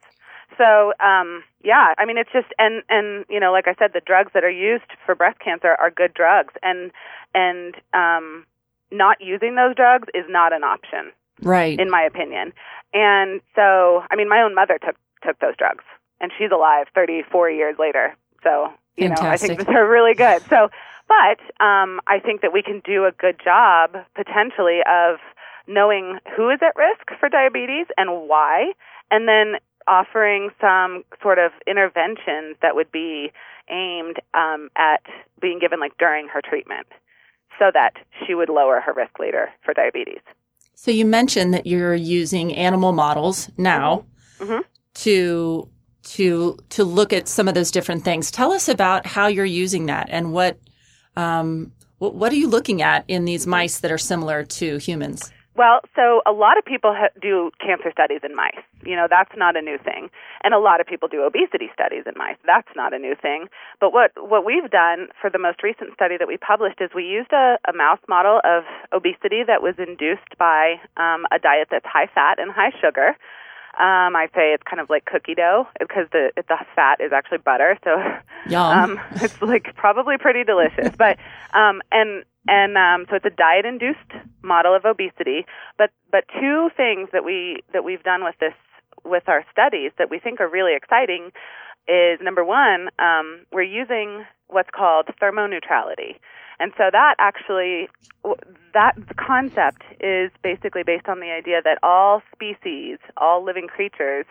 So 0.57 0.93
um, 0.99 1.43
yeah, 1.63 1.93
I 1.97 2.05
mean 2.05 2.17
it's 2.17 2.31
just 2.31 2.47
and 2.59 2.83
and 2.89 3.25
you 3.29 3.39
know 3.39 3.51
like 3.51 3.67
I 3.67 3.75
said, 3.77 3.91
the 3.93 4.01
drugs 4.05 4.31
that 4.33 4.43
are 4.43 4.49
used 4.49 4.85
for 5.05 5.15
breast 5.15 5.39
cancer 5.39 5.75
are 5.79 5.91
good 5.91 6.13
drugs, 6.13 6.53
and 6.63 6.91
and 7.33 7.75
um, 7.93 8.45
not 8.91 9.17
using 9.19 9.55
those 9.55 9.75
drugs 9.75 10.07
is 10.13 10.25
not 10.29 10.53
an 10.53 10.63
option 10.63 11.11
right? 11.41 11.79
In 11.79 11.89
my 11.89 12.01
opinion. 12.01 12.53
And 12.93 13.41
so, 13.55 14.03
I 14.09 14.15
mean, 14.15 14.29
my 14.29 14.41
own 14.41 14.55
mother 14.55 14.79
took 14.83 14.95
took 15.25 15.39
those 15.39 15.55
drugs, 15.57 15.83
and 16.21 16.31
she's 16.37 16.51
alive 16.51 16.87
34 16.93 17.49
years 17.49 17.75
later. 17.79 18.15
So, 18.43 18.71
you 18.95 19.07
Fantastic. 19.07 19.25
know, 19.25 19.31
I 19.31 19.37
think 19.37 19.57
that 19.59 19.67
they're 19.67 19.89
really 19.89 20.13
good. 20.13 20.43
So, 20.49 20.69
but 21.07 21.39
um, 21.63 21.99
I 22.07 22.19
think 22.23 22.41
that 22.41 22.53
we 22.53 22.61
can 22.61 22.81
do 22.85 23.05
a 23.05 23.11
good 23.11 23.39
job 23.43 23.95
potentially 24.15 24.79
of 24.87 25.17
knowing 25.67 26.19
who 26.35 26.49
is 26.49 26.59
at 26.61 26.75
risk 26.75 27.19
for 27.19 27.27
diabetes 27.27 27.87
and 27.97 28.27
why, 28.29 28.73
and 29.09 29.27
then 29.27 29.55
offering 29.87 30.49
some 30.59 31.03
sort 31.21 31.39
of 31.39 31.51
interventions 31.67 32.57
that 32.61 32.75
would 32.75 32.91
be 32.91 33.31
aimed 33.69 34.17
um, 34.33 34.69
at 34.75 35.01
being 35.41 35.59
given 35.59 35.79
like 35.79 35.97
during 35.97 36.27
her 36.27 36.41
treatment 36.47 36.87
so 37.59 37.71
that 37.73 37.93
she 38.25 38.35
would 38.35 38.49
lower 38.49 38.81
her 38.81 38.93
risk 38.93 39.19
later 39.19 39.49
for 39.63 39.73
diabetes. 39.73 40.19
So 40.75 40.91
you 40.91 41.05
mentioned 41.05 41.53
that 41.53 41.65
you're 41.65 41.95
using 41.95 42.53
animal 42.53 42.91
models 42.91 43.49
now 43.57 44.05
mm-hmm. 44.39 44.51
mm-hmm. 44.51 44.61
to 44.95 45.69
to 46.03 46.57
to 46.69 46.83
look 46.83 47.13
at 47.13 47.27
some 47.27 47.47
of 47.47 47.55
those 47.55 47.71
different 47.71 48.03
things. 48.03 48.29
Tell 48.29 48.51
us 48.51 48.69
about 48.69 49.05
how 49.05 49.27
you're 49.27 49.45
using 49.45 49.87
that 49.87 50.07
and 50.11 50.33
what 50.33 50.59
um, 51.15 51.71
what, 51.97 52.13
what 52.13 52.31
are 52.31 52.35
you 52.35 52.47
looking 52.47 52.81
at 52.81 53.05
in 53.07 53.25
these 53.25 53.47
mice 53.47 53.79
that 53.79 53.91
are 53.91 53.97
similar 53.97 54.43
to 54.43 54.77
humans? 54.77 55.31
Well, 55.55 55.79
so 55.95 56.21
a 56.27 56.33
lot 56.33 56.57
of 56.57 56.65
people 56.65 56.93
ha- 56.93 57.15
do 57.21 57.49
cancer 57.63 57.89
studies 57.91 58.19
in 58.23 58.35
mice. 58.35 58.59
You 58.85 58.95
know, 58.95 59.07
that's 59.09 59.31
not 59.37 59.55
a 59.55 59.61
new 59.61 59.77
thing. 59.77 60.09
And 60.43 60.53
a 60.53 60.59
lot 60.59 60.81
of 60.81 60.87
people 60.87 61.07
do 61.07 61.23
obesity 61.23 61.71
studies 61.73 62.03
in 62.05 62.13
mice. 62.17 62.35
That's 62.45 62.67
not 62.75 62.93
a 62.93 62.99
new 62.99 63.15
thing. 63.15 63.47
But 63.79 63.93
what, 63.93 64.11
what 64.17 64.45
we've 64.45 64.69
done 64.69 65.07
for 65.19 65.29
the 65.29 65.39
most 65.39 65.63
recent 65.63 65.93
study 65.93 66.17
that 66.19 66.27
we 66.27 66.35
published 66.35 66.81
is 66.81 66.89
we 66.93 67.05
used 67.05 67.31
a, 67.31 67.57
a 67.67 67.73
mouse 67.73 68.03
model 68.09 68.41
of 68.43 68.63
obesity 68.91 69.43
that 69.47 69.63
was 69.63 69.75
induced 69.79 70.35
by 70.37 70.75
um, 70.97 71.23
a 71.31 71.39
diet 71.39 71.69
that's 71.71 71.85
high 71.87 72.07
fat 72.13 72.37
and 72.37 72.51
high 72.51 72.75
sugar. 72.81 73.15
Um, 73.77 74.15
I 74.15 74.27
say 74.33 74.53
it's 74.53 74.63
kind 74.63 74.79
of 74.79 74.89
like 74.89 75.05
cookie 75.05 75.35
dough 75.35 75.67
because 75.79 76.07
the 76.11 76.31
the 76.35 76.57
fat 76.75 77.01
is 77.01 77.11
actually 77.11 77.39
butter, 77.39 77.77
so 77.83 77.97
um, 78.71 78.99
it's 79.15 79.41
like 79.41 79.75
probably 79.75 80.17
pretty 80.17 80.43
delicious. 80.43 80.95
but 80.97 81.17
um, 81.53 81.81
and 81.91 82.23
and 82.47 82.77
um, 82.77 83.05
so 83.09 83.17
it's 83.17 83.25
a 83.25 83.29
diet 83.29 83.65
induced 83.65 83.99
model 84.41 84.73
of 84.75 84.85
obesity. 84.85 85.45
But 85.77 85.91
but 86.11 86.23
two 86.39 86.69
things 86.77 87.09
that 87.11 87.25
we 87.25 87.63
that 87.73 87.83
we've 87.83 88.03
done 88.03 88.23
with 88.23 88.35
this 88.39 88.53
with 89.03 89.27
our 89.27 89.45
studies 89.51 89.91
that 89.97 90.09
we 90.09 90.19
think 90.19 90.39
are 90.39 90.49
really 90.49 90.75
exciting 90.75 91.31
is 91.87 92.19
number 92.21 92.43
one, 92.43 92.89
um, 92.97 93.45
we're 93.51 93.61
using 93.61 94.25
what's 94.47 94.69
called 94.75 95.07
thermoneutrality. 95.21 96.17
And 96.59 96.71
so 96.77 96.89
that 96.91 97.15
actually, 97.19 97.89
that 98.73 98.95
concept 99.17 99.83
is 99.99 100.31
basically 100.41 100.83
based 100.83 101.07
on 101.07 101.19
the 101.19 101.31
idea 101.31 101.61
that 101.63 101.79
all 101.83 102.21
species, 102.33 102.97
all 103.17 103.43
living 103.43 103.67
creatures, 103.67 104.25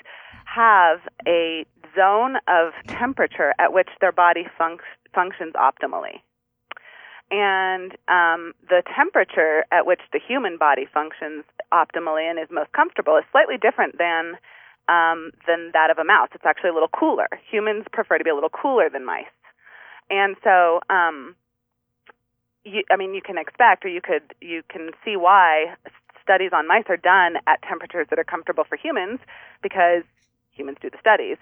have 0.46 1.00
a 1.26 1.66
zone 1.94 2.36
of 2.48 2.72
temperature 2.86 3.52
at 3.58 3.72
which 3.72 3.88
their 4.00 4.12
body 4.12 4.46
func- 4.58 4.78
functions 5.14 5.54
optimally 5.54 6.20
and 7.30 7.92
um, 8.08 8.52
the 8.68 8.82
temperature 8.94 9.64
at 9.72 9.86
which 9.86 10.00
the 10.12 10.20
human 10.20 10.56
body 10.58 10.86
functions 10.92 11.44
optimally 11.72 12.28
and 12.28 12.38
is 12.38 12.48
most 12.50 12.72
comfortable 12.72 13.16
is 13.16 13.24
slightly 13.32 13.56
different 13.56 13.98
than 13.98 14.36
um, 14.86 15.30
than 15.46 15.70
that 15.72 15.90
of 15.90 15.98
a 15.98 16.04
mouse. 16.04 16.28
It's 16.34 16.44
actually 16.44 16.70
a 16.70 16.74
little 16.74 16.92
cooler. 16.92 17.26
Humans 17.50 17.86
prefer 17.90 18.18
to 18.18 18.24
be 18.24 18.30
a 18.30 18.34
little 18.34 18.50
cooler 18.52 18.90
than 18.90 19.04
mice, 19.04 19.32
and 20.10 20.36
so 20.44 20.80
um, 20.90 21.34
you, 22.64 22.82
I 22.90 22.96
mean, 22.96 23.14
you 23.14 23.22
can 23.22 23.38
expect, 23.38 23.84
or 23.84 23.88
you 23.88 24.00
could 24.00 24.34
you 24.40 24.62
can 24.68 24.90
see 25.04 25.16
why 25.16 25.74
studies 26.22 26.50
on 26.52 26.66
mice 26.66 26.84
are 26.88 26.96
done 26.96 27.36
at 27.46 27.62
temperatures 27.62 28.06
that 28.10 28.18
are 28.18 28.24
comfortable 28.24 28.64
for 28.64 28.76
humans 28.76 29.20
because 29.62 30.02
humans 30.52 30.78
do 30.80 30.88
the 30.90 30.98
studies. 30.98 31.36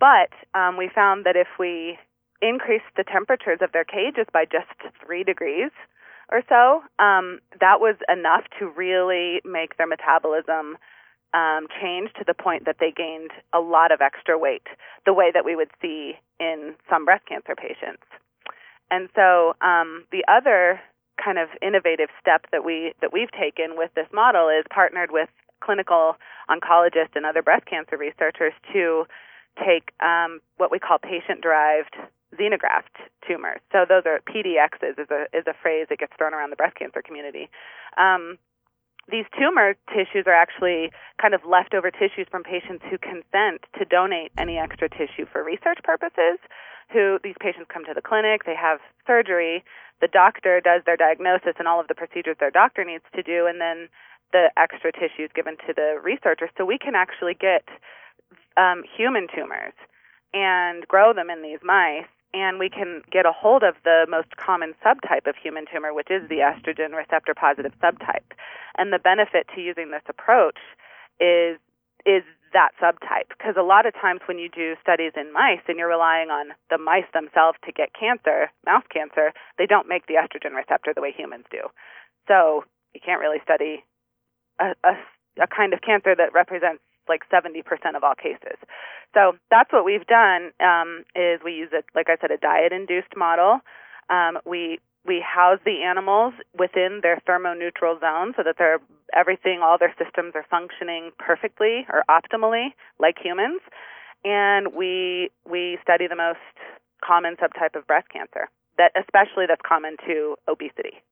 But 0.00 0.32
um, 0.58 0.76
we 0.76 0.88
found 0.92 1.26
that 1.26 1.36
if 1.36 1.48
we 1.58 1.98
increased 2.40 2.90
the 2.96 3.04
temperatures 3.04 3.58
of 3.60 3.72
their 3.72 3.84
cages 3.84 4.26
by 4.32 4.44
just 4.44 4.72
three 5.04 5.22
degrees 5.22 5.70
or 6.30 6.42
so, 6.48 6.82
um, 6.98 7.40
that 7.60 7.80
was 7.80 7.96
enough 8.08 8.44
to 8.58 8.66
really 8.66 9.40
make 9.44 9.76
their 9.76 9.86
metabolism 9.86 10.78
um, 11.34 11.66
change 11.80 12.10
to 12.18 12.24
the 12.26 12.34
point 12.34 12.64
that 12.64 12.76
they 12.80 12.90
gained 12.90 13.30
a 13.52 13.60
lot 13.60 13.92
of 13.92 14.00
extra 14.00 14.38
weight, 14.38 14.66
the 15.06 15.12
way 15.12 15.30
that 15.32 15.44
we 15.44 15.56
would 15.56 15.70
see 15.80 16.14
in 16.40 16.74
some 16.88 17.04
breast 17.04 17.26
cancer 17.26 17.54
patients. 17.54 18.04
And 18.92 19.08
so 19.16 19.56
um, 19.62 20.04
the 20.12 20.22
other 20.28 20.78
kind 21.16 21.38
of 21.38 21.48
innovative 21.62 22.10
step 22.20 22.44
that 22.52 22.62
we 22.62 22.92
that 23.00 23.10
we've 23.12 23.32
taken 23.32 23.74
with 23.74 23.90
this 23.94 24.06
model 24.12 24.48
is 24.50 24.64
partnered 24.68 25.10
with 25.10 25.30
clinical 25.64 26.16
oncologists 26.50 27.16
and 27.16 27.24
other 27.24 27.42
breast 27.42 27.64
cancer 27.64 27.96
researchers 27.96 28.52
to 28.72 29.04
take 29.56 29.92
um, 30.00 30.40
what 30.58 30.70
we 30.70 30.78
call 30.78 30.98
patient-derived 30.98 31.96
xenograft 32.36 32.92
tumors. 33.26 33.60
So 33.72 33.86
those 33.88 34.02
are 34.04 34.20
PDXs 34.28 34.98
is 34.98 35.08
a 35.10 35.24
is 35.32 35.44
a 35.46 35.54
phrase 35.62 35.86
that 35.88 35.98
gets 35.98 36.12
thrown 36.18 36.34
around 36.34 36.50
the 36.50 36.56
breast 36.56 36.76
cancer 36.76 37.00
community. 37.00 37.48
Um, 37.96 38.36
these 39.10 39.26
tumor 39.38 39.74
tissues 39.90 40.24
are 40.26 40.34
actually 40.34 40.92
kind 41.20 41.34
of 41.34 41.42
leftover 41.44 41.90
tissues 41.90 42.26
from 42.30 42.42
patients 42.42 42.84
who 42.88 42.98
consent 42.98 43.66
to 43.78 43.84
donate 43.84 44.32
any 44.38 44.58
extra 44.58 44.88
tissue 44.88 45.26
for 45.30 45.42
research 45.42 45.78
purposes. 45.82 46.38
Who 46.92 47.18
these 47.24 47.36
patients 47.40 47.70
come 47.72 47.84
to 47.86 47.94
the 47.94 48.02
clinic, 48.02 48.44
they 48.44 48.54
have 48.54 48.78
surgery, 49.06 49.64
the 50.02 50.08
doctor 50.08 50.60
does 50.60 50.82
their 50.84 50.96
diagnosis 50.96 51.54
and 51.58 51.66
all 51.66 51.80
of 51.80 51.88
the 51.88 51.94
procedures 51.94 52.36
their 52.38 52.50
doctor 52.50 52.84
needs 52.84 53.04
to 53.14 53.22
do, 53.22 53.46
and 53.46 53.60
then 53.60 53.88
the 54.32 54.50
extra 54.58 54.92
tissue 54.92 55.24
is 55.24 55.30
given 55.34 55.56
to 55.66 55.72
the 55.74 55.96
researcher. 56.02 56.50
So 56.58 56.66
we 56.66 56.76
can 56.76 56.94
actually 56.94 57.34
get 57.34 57.64
um, 58.56 58.82
human 58.84 59.26
tumors 59.34 59.72
and 60.34 60.86
grow 60.88 61.14
them 61.14 61.30
in 61.30 61.42
these 61.42 61.60
mice 61.62 62.10
and 62.34 62.58
we 62.58 62.68
can 62.68 63.02
get 63.10 63.26
a 63.26 63.32
hold 63.32 63.62
of 63.62 63.74
the 63.84 64.06
most 64.08 64.36
common 64.36 64.74
subtype 64.84 65.26
of 65.26 65.36
human 65.36 65.64
tumor, 65.72 65.92
which 65.92 66.10
is 66.10 66.28
the 66.28 66.38
estrogen 66.38 66.96
receptor 66.96 67.34
positive 67.34 67.72
subtype. 67.82 68.32
And 68.78 68.92
the 68.92 68.98
benefit 68.98 69.46
to 69.54 69.60
using 69.60 69.90
this 69.90 70.02
approach 70.08 70.58
is 71.20 71.58
is 72.04 72.24
that 72.52 72.70
subtype 72.82 73.30
because 73.30 73.54
a 73.56 73.62
lot 73.62 73.86
of 73.86 73.94
times 73.94 74.20
when 74.26 74.38
you 74.38 74.48
do 74.48 74.74
studies 74.82 75.12
in 75.16 75.32
mice 75.32 75.62
and 75.68 75.78
you're 75.78 75.88
relying 75.88 76.30
on 76.30 76.48
the 76.68 76.78
mice 76.78 77.06
themselves 77.14 77.56
to 77.64 77.72
get 77.72 77.94
cancer, 77.94 78.50
mouse 78.66 78.84
cancer, 78.92 79.32
they 79.56 79.66
don't 79.66 79.88
make 79.88 80.06
the 80.06 80.14
estrogen 80.14 80.54
receptor 80.54 80.92
the 80.94 81.00
way 81.00 81.12
humans 81.16 81.44
do. 81.50 81.62
So 82.28 82.64
you 82.92 83.00
can't 83.04 83.20
really 83.20 83.38
study 83.42 83.84
a, 84.60 84.74
a, 84.84 84.92
a 85.40 85.46
kind 85.46 85.72
of 85.72 85.80
cancer 85.80 86.14
that 86.14 86.34
represents 86.34 86.82
like 87.08 87.22
70% 87.32 87.62
of 87.96 88.04
all 88.04 88.14
cases. 88.14 88.58
So 89.14 89.32
that's 89.50 89.72
what 89.72 89.84
we've 89.84 90.06
done 90.06 90.52
um, 90.60 91.04
is 91.14 91.40
we 91.44 91.52
use 91.52 91.70
a, 91.72 91.82
like 91.94 92.08
I 92.08 92.16
said, 92.20 92.30
a 92.30 92.38
diet-induced 92.38 93.16
model. 93.16 93.60
Um, 94.08 94.38
we 94.44 94.78
we 95.04 95.20
house 95.20 95.58
the 95.64 95.82
animals 95.82 96.32
within 96.56 97.00
their 97.02 97.20
thermoneutral 97.28 97.98
zone 97.98 98.34
so 98.36 98.42
that 98.44 98.54
they're 98.56 98.78
everything, 99.14 99.60
all 99.60 99.76
their 99.76 99.94
systems 99.98 100.32
are 100.34 100.46
functioning 100.48 101.10
perfectly 101.18 101.86
or 101.90 102.04
optimally 102.08 102.68
like 103.00 103.16
humans, 103.22 103.60
and 104.24 104.74
we 104.74 105.30
we 105.48 105.78
study 105.82 106.06
the 106.06 106.16
most 106.16 106.38
common 107.04 107.36
subtype 107.36 107.76
of 107.76 107.86
breast 107.86 108.08
cancer 108.10 108.48
that 108.78 108.92
especially 108.96 109.44
that's 109.46 109.60
common 109.66 109.96
to 110.06 110.36
obesity. 110.48 111.02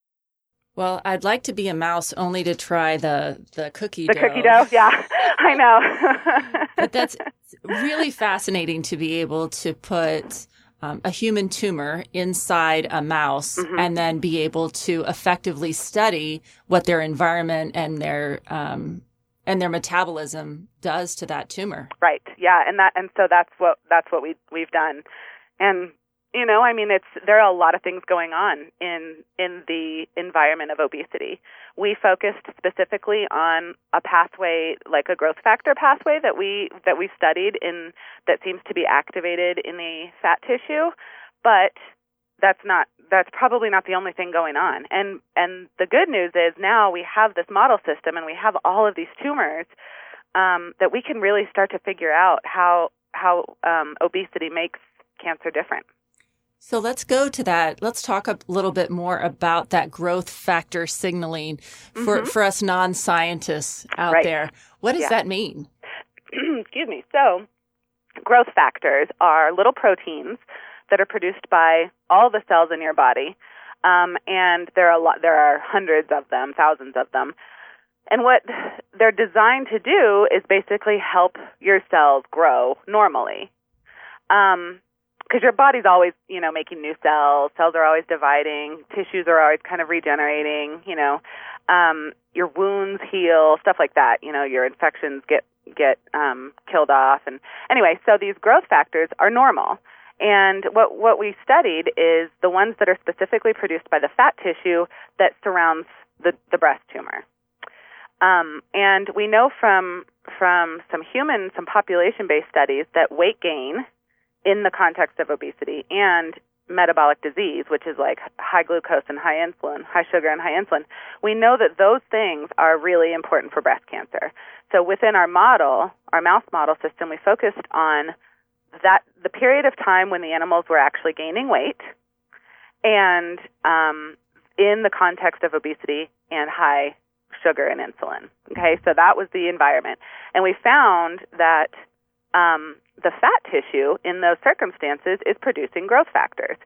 Well, 0.76 1.02
I'd 1.04 1.24
like 1.24 1.42
to 1.44 1.52
be 1.52 1.68
a 1.68 1.74
mouse 1.74 2.12
only 2.14 2.44
to 2.44 2.54
try 2.54 2.96
the 2.96 3.44
the 3.52 3.70
cookie 3.72 4.06
the 4.06 4.14
dough. 4.14 4.20
cookie 4.20 4.42
dough, 4.42 4.66
yeah, 4.70 5.04
I 5.38 5.54
know. 5.54 6.66
but 6.76 6.92
that's 6.92 7.16
really 7.64 8.10
fascinating 8.10 8.82
to 8.82 8.96
be 8.96 9.14
able 9.14 9.48
to 9.48 9.74
put 9.74 10.46
um, 10.82 11.00
a 11.04 11.10
human 11.10 11.48
tumor 11.48 12.04
inside 12.12 12.86
a 12.90 13.02
mouse 13.02 13.56
mm-hmm. 13.56 13.78
and 13.78 13.96
then 13.96 14.18
be 14.18 14.38
able 14.38 14.70
to 14.70 15.04
effectively 15.04 15.72
study 15.72 16.42
what 16.68 16.84
their 16.84 17.00
environment 17.00 17.72
and 17.74 17.98
their 17.98 18.40
um, 18.48 19.02
and 19.46 19.60
their 19.60 19.68
metabolism 19.68 20.68
does 20.80 21.14
to 21.16 21.26
that 21.26 21.48
tumor. 21.48 21.88
Right. 22.00 22.22
Yeah, 22.38 22.62
and 22.66 22.78
that 22.78 22.92
and 22.94 23.10
so 23.16 23.26
that's 23.28 23.50
what 23.58 23.78
that's 23.88 24.10
what 24.10 24.22
we 24.22 24.36
we've 24.52 24.70
done. 24.70 25.02
And 25.58 25.92
you 26.34 26.46
know 26.46 26.62
i 26.62 26.72
mean 26.72 26.90
it's 26.90 27.04
there 27.26 27.40
are 27.40 27.50
a 27.50 27.56
lot 27.56 27.74
of 27.74 27.82
things 27.82 28.02
going 28.06 28.32
on 28.32 28.66
in 28.80 29.16
in 29.38 29.62
the 29.68 30.06
environment 30.16 30.70
of 30.70 30.78
obesity. 30.78 31.40
We 31.76 31.96
focused 32.00 32.44
specifically 32.58 33.24
on 33.30 33.74
a 33.94 34.00
pathway 34.00 34.76
like 34.90 35.08
a 35.08 35.16
growth 35.16 35.38
factor 35.42 35.74
pathway 35.74 36.18
that 36.22 36.36
we 36.36 36.68
that 36.84 36.98
we 36.98 37.08
studied 37.16 37.56
in 37.62 37.92
that 38.26 38.40
seems 38.44 38.60
to 38.68 38.74
be 38.74 38.84
activated 38.88 39.58
in 39.64 39.76
the 39.76 40.06
fat 40.20 40.40
tissue 40.42 40.90
but 41.42 41.72
that's 42.40 42.60
not 42.64 42.86
that's 43.10 43.28
probably 43.32 43.70
not 43.70 43.86
the 43.86 43.94
only 43.94 44.12
thing 44.12 44.30
going 44.32 44.56
on. 44.56 44.84
And 44.90 45.20
and 45.36 45.68
the 45.78 45.86
good 45.86 46.08
news 46.08 46.32
is 46.34 46.54
now 46.58 46.90
we 46.90 47.04
have 47.14 47.34
this 47.34 47.46
model 47.50 47.78
system 47.78 48.16
and 48.16 48.26
we 48.26 48.36
have 48.40 48.56
all 48.64 48.86
of 48.86 48.94
these 48.94 49.10
tumors 49.22 49.66
um, 50.34 50.74
that 50.80 50.92
we 50.92 51.02
can 51.02 51.20
really 51.20 51.48
start 51.50 51.70
to 51.72 51.78
figure 51.80 52.12
out 52.12 52.40
how 52.44 52.90
how 53.12 53.56
um, 53.64 53.96
obesity 54.00 54.48
makes 54.48 54.78
cancer 55.22 55.50
different 55.50 55.86
so 56.62 56.78
let's 56.78 57.04
go 57.04 57.30
to 57.30 57.42
that. 57.44 57.80
Let's 57.80 58.02
talk 58.02 58.28
a 58.28 58.38
little 58.46 58.70
bit 58.70 58.90
more 58.90 59.18
about 59.18 59.70
that 59.70 59.90
growth 59.90 60.28
factor 60.28 60.86
signaling 60.86 61.56
for, 61.56 62.18
mm-hmm. 62.18 62.26
for 62.26 62.42
us 62.42 62.62
non 62.62 62.92
scientists 62.92 63.86
out 63.96 64.12
right. 64.12 64.22
there. 64.22 64.50
What 64.80 64.92
does 64.92 65.00
yeah. 65.00 65.08
that 65.08 65.26
mean? 65.26 65.68
Excuse 66.32 66.86
me. 66.86 67.02
So, 67.12 67.46
growth 68.24 68.48
factors 68.54 69.08
are 69.22 69.54
little 69.54 69.72
proteins 69.72 70.36
that 70.90 71.00
are 71.00 71.06
produced 71.06 71.48
by 71.50 71.86
all 72.10 72.28
the 72.30 72.42
cells 72.46 72.68
in 72.72 72.82
your 72.82 72.94
body. 72.94 73.36
Um, 73.82 74.18
and 74.26 74.68
there 74.76 74.90
are 74.90 75.00
a 75.00 75.02
lot, 75.02 75.22
there 75.22 75.40
are 75.40 75.58
hundreds 75.64 76.08
of 76.12 76.24
them, 76.30 76.52
thousands 76.54 76.94
of 76.94 77.10
them. 77.12 77.32
And 78.10 78.22
what 78.22 78.42
they're 78.98 79.12
designed 79.12 79.68
to 79.72 79.78
do 79.78 80.28
is 80.30 80.42
basically 80.46 80.98
help 80.98 81.36
your 81.58 81.80
cells 81.90 82.24
grow 82.30 82.76
normally. 82.86 83.50
Um, 84.28 84.80
because 85.30 85.42
your 85.44 85.52
body's 85.52 85.84
always, 85.86 86.12
you 86.28 86.40
know, 86.40 86.50
making 86.50 86.82
new 86.82 86.94
cells. 87.02 87.52
Cells 87.56 87.74
are 87.76 87.84
always 87.84 88.02
dividing. 88.08 88.82
Tissues 88.90 89.26
are 89.28 89.40
always 89.40 89.60
kind 89.62 89.80
of 89.80 89.88
regenerating. 89.88 90.82
You 90.84 90.96
know, 90.96 91.20
um, 91.68 92.12
your 92.34 92.48
wounds 92.48 93.00
heal, 93.10 93.56
stuff 93.60 93.76
like 93.78 93.94
that. 93.94 94.18
You 94.22 94.32
know, 94.32 94.42
your 94.42 94.66
infections 94.66 95.22
get 95.28 95.44
get 95.76 95.98
um, 96.14 96.52
killed 96.70 96.90
off. 96.90 97.20
And 97.26 97.38
anyway, 97.70 98.00
so 98.04 98.18
these 98.20 98.34
growth 98.40 98.64
factors 98.68 99.08
are 99.20 99.30
normal. 99.30 99.78
And 100.18 100.64
what 100.72 100.98
what 100.98 101.18
we 101.20 101.36
studied 101.44 101.92
is 101.96 102.28
the 102.42 102.50
ones 102.50 102.74
that 102.80 102.88
are 102.88 102.98
specifically 103.00 103.52
produced 103.54 103.88
by 103.88 104.00
the 104.00 104.10
fat 104.16 104.34
tissue 104.42 104.86
that 105.20 105.32
surrounds 105.44 105.86
the 106.22 106.32
the 106.50 106.58
breast 106.58 106.82
tumor. 106.92 107.24
Um, 108.20 108.62
and 108.74 109.08
we 109.14 109.28
know 109.28 109.50
from 109.60 110.04
from 110.38 110.82
some 110.90 111.02
human, 111.12 111.50
some 111.54 111.66
population-based 111.66 112.48
studies 112.50 112.84
that 112.94 113.10
weight 113.12 113.40
gain 113.40 113.86
in 114.44 114.62
the 114.62 114.70
context 114.70 115.18
of 115.18 115.30
obesity 115.30 115.84
and 115.90 116.34
metabolic 116.68 117.20
disease, 117.20 117.64
which 117.68 117.86
is 117.86 117.96
like 117.98 118.18
high 118.38 118.62
glucose 118.62 119.02
and 119.08 119.18
high 119.18 119.34
insulin, 119.34 119.84
high 119.84 120.04
sugar 120.10 120.28
and 120.28 120.40
high 120.40 120.52
insulin, 120.52 120.84
we 121.22 121.34
know 121.34 121.56
that 121.58 121.76
those 121.78 122.00
things 122.10 122.48
are 122.58 122.78
really 122.78 123.12
important 123.12 123.52
for 123.52 123.60
breast 123.60 123.84
cancer. 123.90 124.32
So 124.72 124.82
within 124.82 125.16
our 125.16 125.26
model, 125.26 125.90
our 126.12 126.22
mouse 126.22 126.44
model 126.52 126.76
system, 126.80 127.10
we 127.10 127.18
focused 127.24 127.66
on 127.72 128.14
that 128.84 129.00
the 129.22 129.28
period 129.28 129.66
of 129.66 129.74
time 129.76 130.10
when 130.10 130.22
the 130.22 130.32
animals 130.32 130.64
were 130.70 130.78
actually 130.78 131.12
gaining 131.12 131.48
weight 131.48 131.80
and 132.84 133.38
um, 133.64 134.16
in 134.56 134.82
the 134.84 134.90
context 134.90 135.42
of 135.42 135.54
obesity 135.54 136.08
and 136.30 136.48
high 136.48 136.94
sugar 137.42 137.66
and 137.66 137.80
insulin. 137.80 138.28
Okay, 138.52 138.78
so 138.84 138.92
that 138.94 139.16
was 139.16 139.28
the 139.32 139.48
environment. 139.48 139.98
And 140.34 140.44
we 140.44 140.54
found 140.62 141.20
that 141.36 141.68
um, 142.34 142.76
the 143.02 143.12
fat 143.20 143.40
tissue 143.50 143.96
in 144.04 144.20
those 144.20 144.36
circumstances 144.42 145.18
is 145.26 145.36
producing 145.40 145.86
growth 145.86 146.08
factors. 146.12 146.56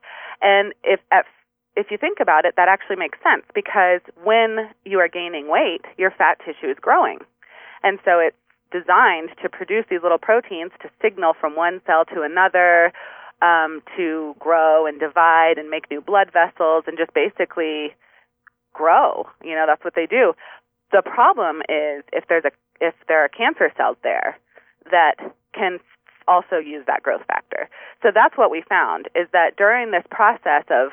And 0.41 0.73
if 0.83 0.99
at, 1.11 1.25
if 1.75 1.91
you 1.91 1.97
think 1.97 2.19
about 2.21 2.45
it, 2.45 2.55
that 2.55 2.67
actually 2.67 2.95
makes 2.95 3.17
sense 3.23 3.43
because 3.53 4.01
when 4.23 4.69
you 4.85 4.99
are 4.99 5.07
gaining 5.07 5.49
weight, 5.49 5.81
your 5.97 6.11
fat 6.11 6.39
tissue 6.39 6.71
is 6.71 6.77
growing. 6.79 7.19
And 7.83 7.99
so 8.05 8.19
it's 8.19 8.37
designed 8.71 9.29
to 9.41 9.49
produce 9.49 9.85
these 9.89 10.01
little 10.01 10.17
proteins 10.17 10.71
to 10.81 10.89
signal 11.01 11.33
from 11.39 11.55
one 11.55 11.81
cell 11.85 12.05
to 12.13 12.21
another 12.21 12.91
um, 13.41 13.81
to 13.97 14.35
grow 14.39 14.85
and 14.87 14.99
divide 14.99 15.57
and 15.57 15.69
make 15.69 15.89
new 15.91 16.01
blood 16.01 16.31
vessels 16.31 16.85
and 16.87 16.97
just 16.97 17.13
basically 17.13 17.93
grow. 18.73 19.27
You 19.43 19.55
know, 19.55 19.65
that's 19.67 19.83
what 19.83 19.95
they 19.95 20.05
do. 20.05 20.33
The 20.91 21.01
problem 21.01 21.61
is 21.69 22.03
if 22.13 22.25
there's 22.27 22.45
a 22.45 22.51
if 22.81 22.93
there 23.07 23.23
are 23.23 23.29
cancer 23.29 23.71
cells 23.77 23.97
there 24.03 24.37
that 24.91 25.15
can 25.53 25.79
also 26.27 26.57
use 26.57 26.83
that 26.87 27.03
growth 27.03 27.25
factor. 27.27 27.69
So 28.01 28.09
that's 28.13 28.37
what 28.37 28.51
we 28.51 28.63
found 28.67 29.07
is 29.15 29.27
that 29.33 29.55
during 29.57 29.91
this 29.91 30.03
process 30.09 30.63
of 30.69 30.91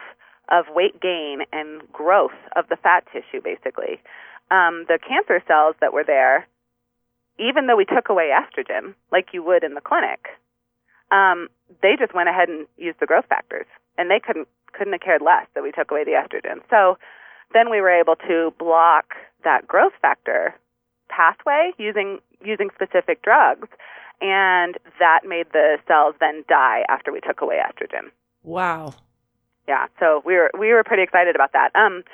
of 0.50 0.66
weight 0.74 1.00
gain 1.00 1.38
and 1.52 1.80
growth 1.92 2.36
of 2.56 2.68
the 2.68 2.76
fat 2.76 3.04
tissue, 3.12 3.40
basically, 3.42 4.02
um, 4.50 4.84
the 4.88 4.98
cancer 4.98 5.42
cells 5.46 5.76
that 5.80 5.92
were 5.92 6.04
there, 6.04 6.46
even 7.38 7.66
though 7.66 7.76
we 7.76 7.86
took 7.86 8.08
away 8.10 8.30
estrogen, 8.34 8.94
like 9.10 9.28
you 9.32 9.42
would 9.42 9.64
in 9.64 9.74
the 9.74 9.80
clinic, 9.80 10.26
um, 11.10 11.48
they 11.80 11.94
just 11.98 12.14
went 12.14 12.28
ahead 12.28 12.48
and 12.48 12.66
used 12.76 12.98
the 13.00 13.06
growth 13.06 13.26
factors, 13.28 13.66
and 13.96 14.10
they 14.10 14.20
couldn't 14.20 14.48
couldn't 14.72 14.92
have 14.92 15.02
cared 15.02 15.22
less 15.22 15.46
that 15.54 15.62
we 15.62 15.72
took 15.72 15.90
away 15.90 16.04
the 16.04 16.12
estrogen. 16.12 16.60
So 16.70 16.98
then 17.52 17.70
we 17.70 17.80
were 17.80 17.90
able 17.90 18.16
to 18.16 18.52
block 18.58 19.14
that 19.44 19.66
growth 19.66 19.92
factor 20.00 20.54
pathway 21.08 21.72
using 21.78 22.18
using 22.44 22.70
specific 22.74 23.22
drugs 23.22 23.68
and 24.22 24.78
that 24.98 25.20
made 25.26 25.46
the 25.52 25.78
cells 25.86 26.14
then 26.20 26.44
die 26.48 26.84
after 26.88 27.12
we 27.12 27.20
took 27.20 27.42
away 27.42 27.58
estrogen. 27.58 28.10
Wow. 28.42 28.94
Yeah, 29.68 29.86
so 30.00 30.22
we 30.24 30.34
were 30.34 30.50
we 30.58 30.72
were 30.72 30.84
pretty 30.84 31.02
excited 31.02 31.34
about 31.34 31.52
that. 31.52 31.70
Um, 31.74 32.04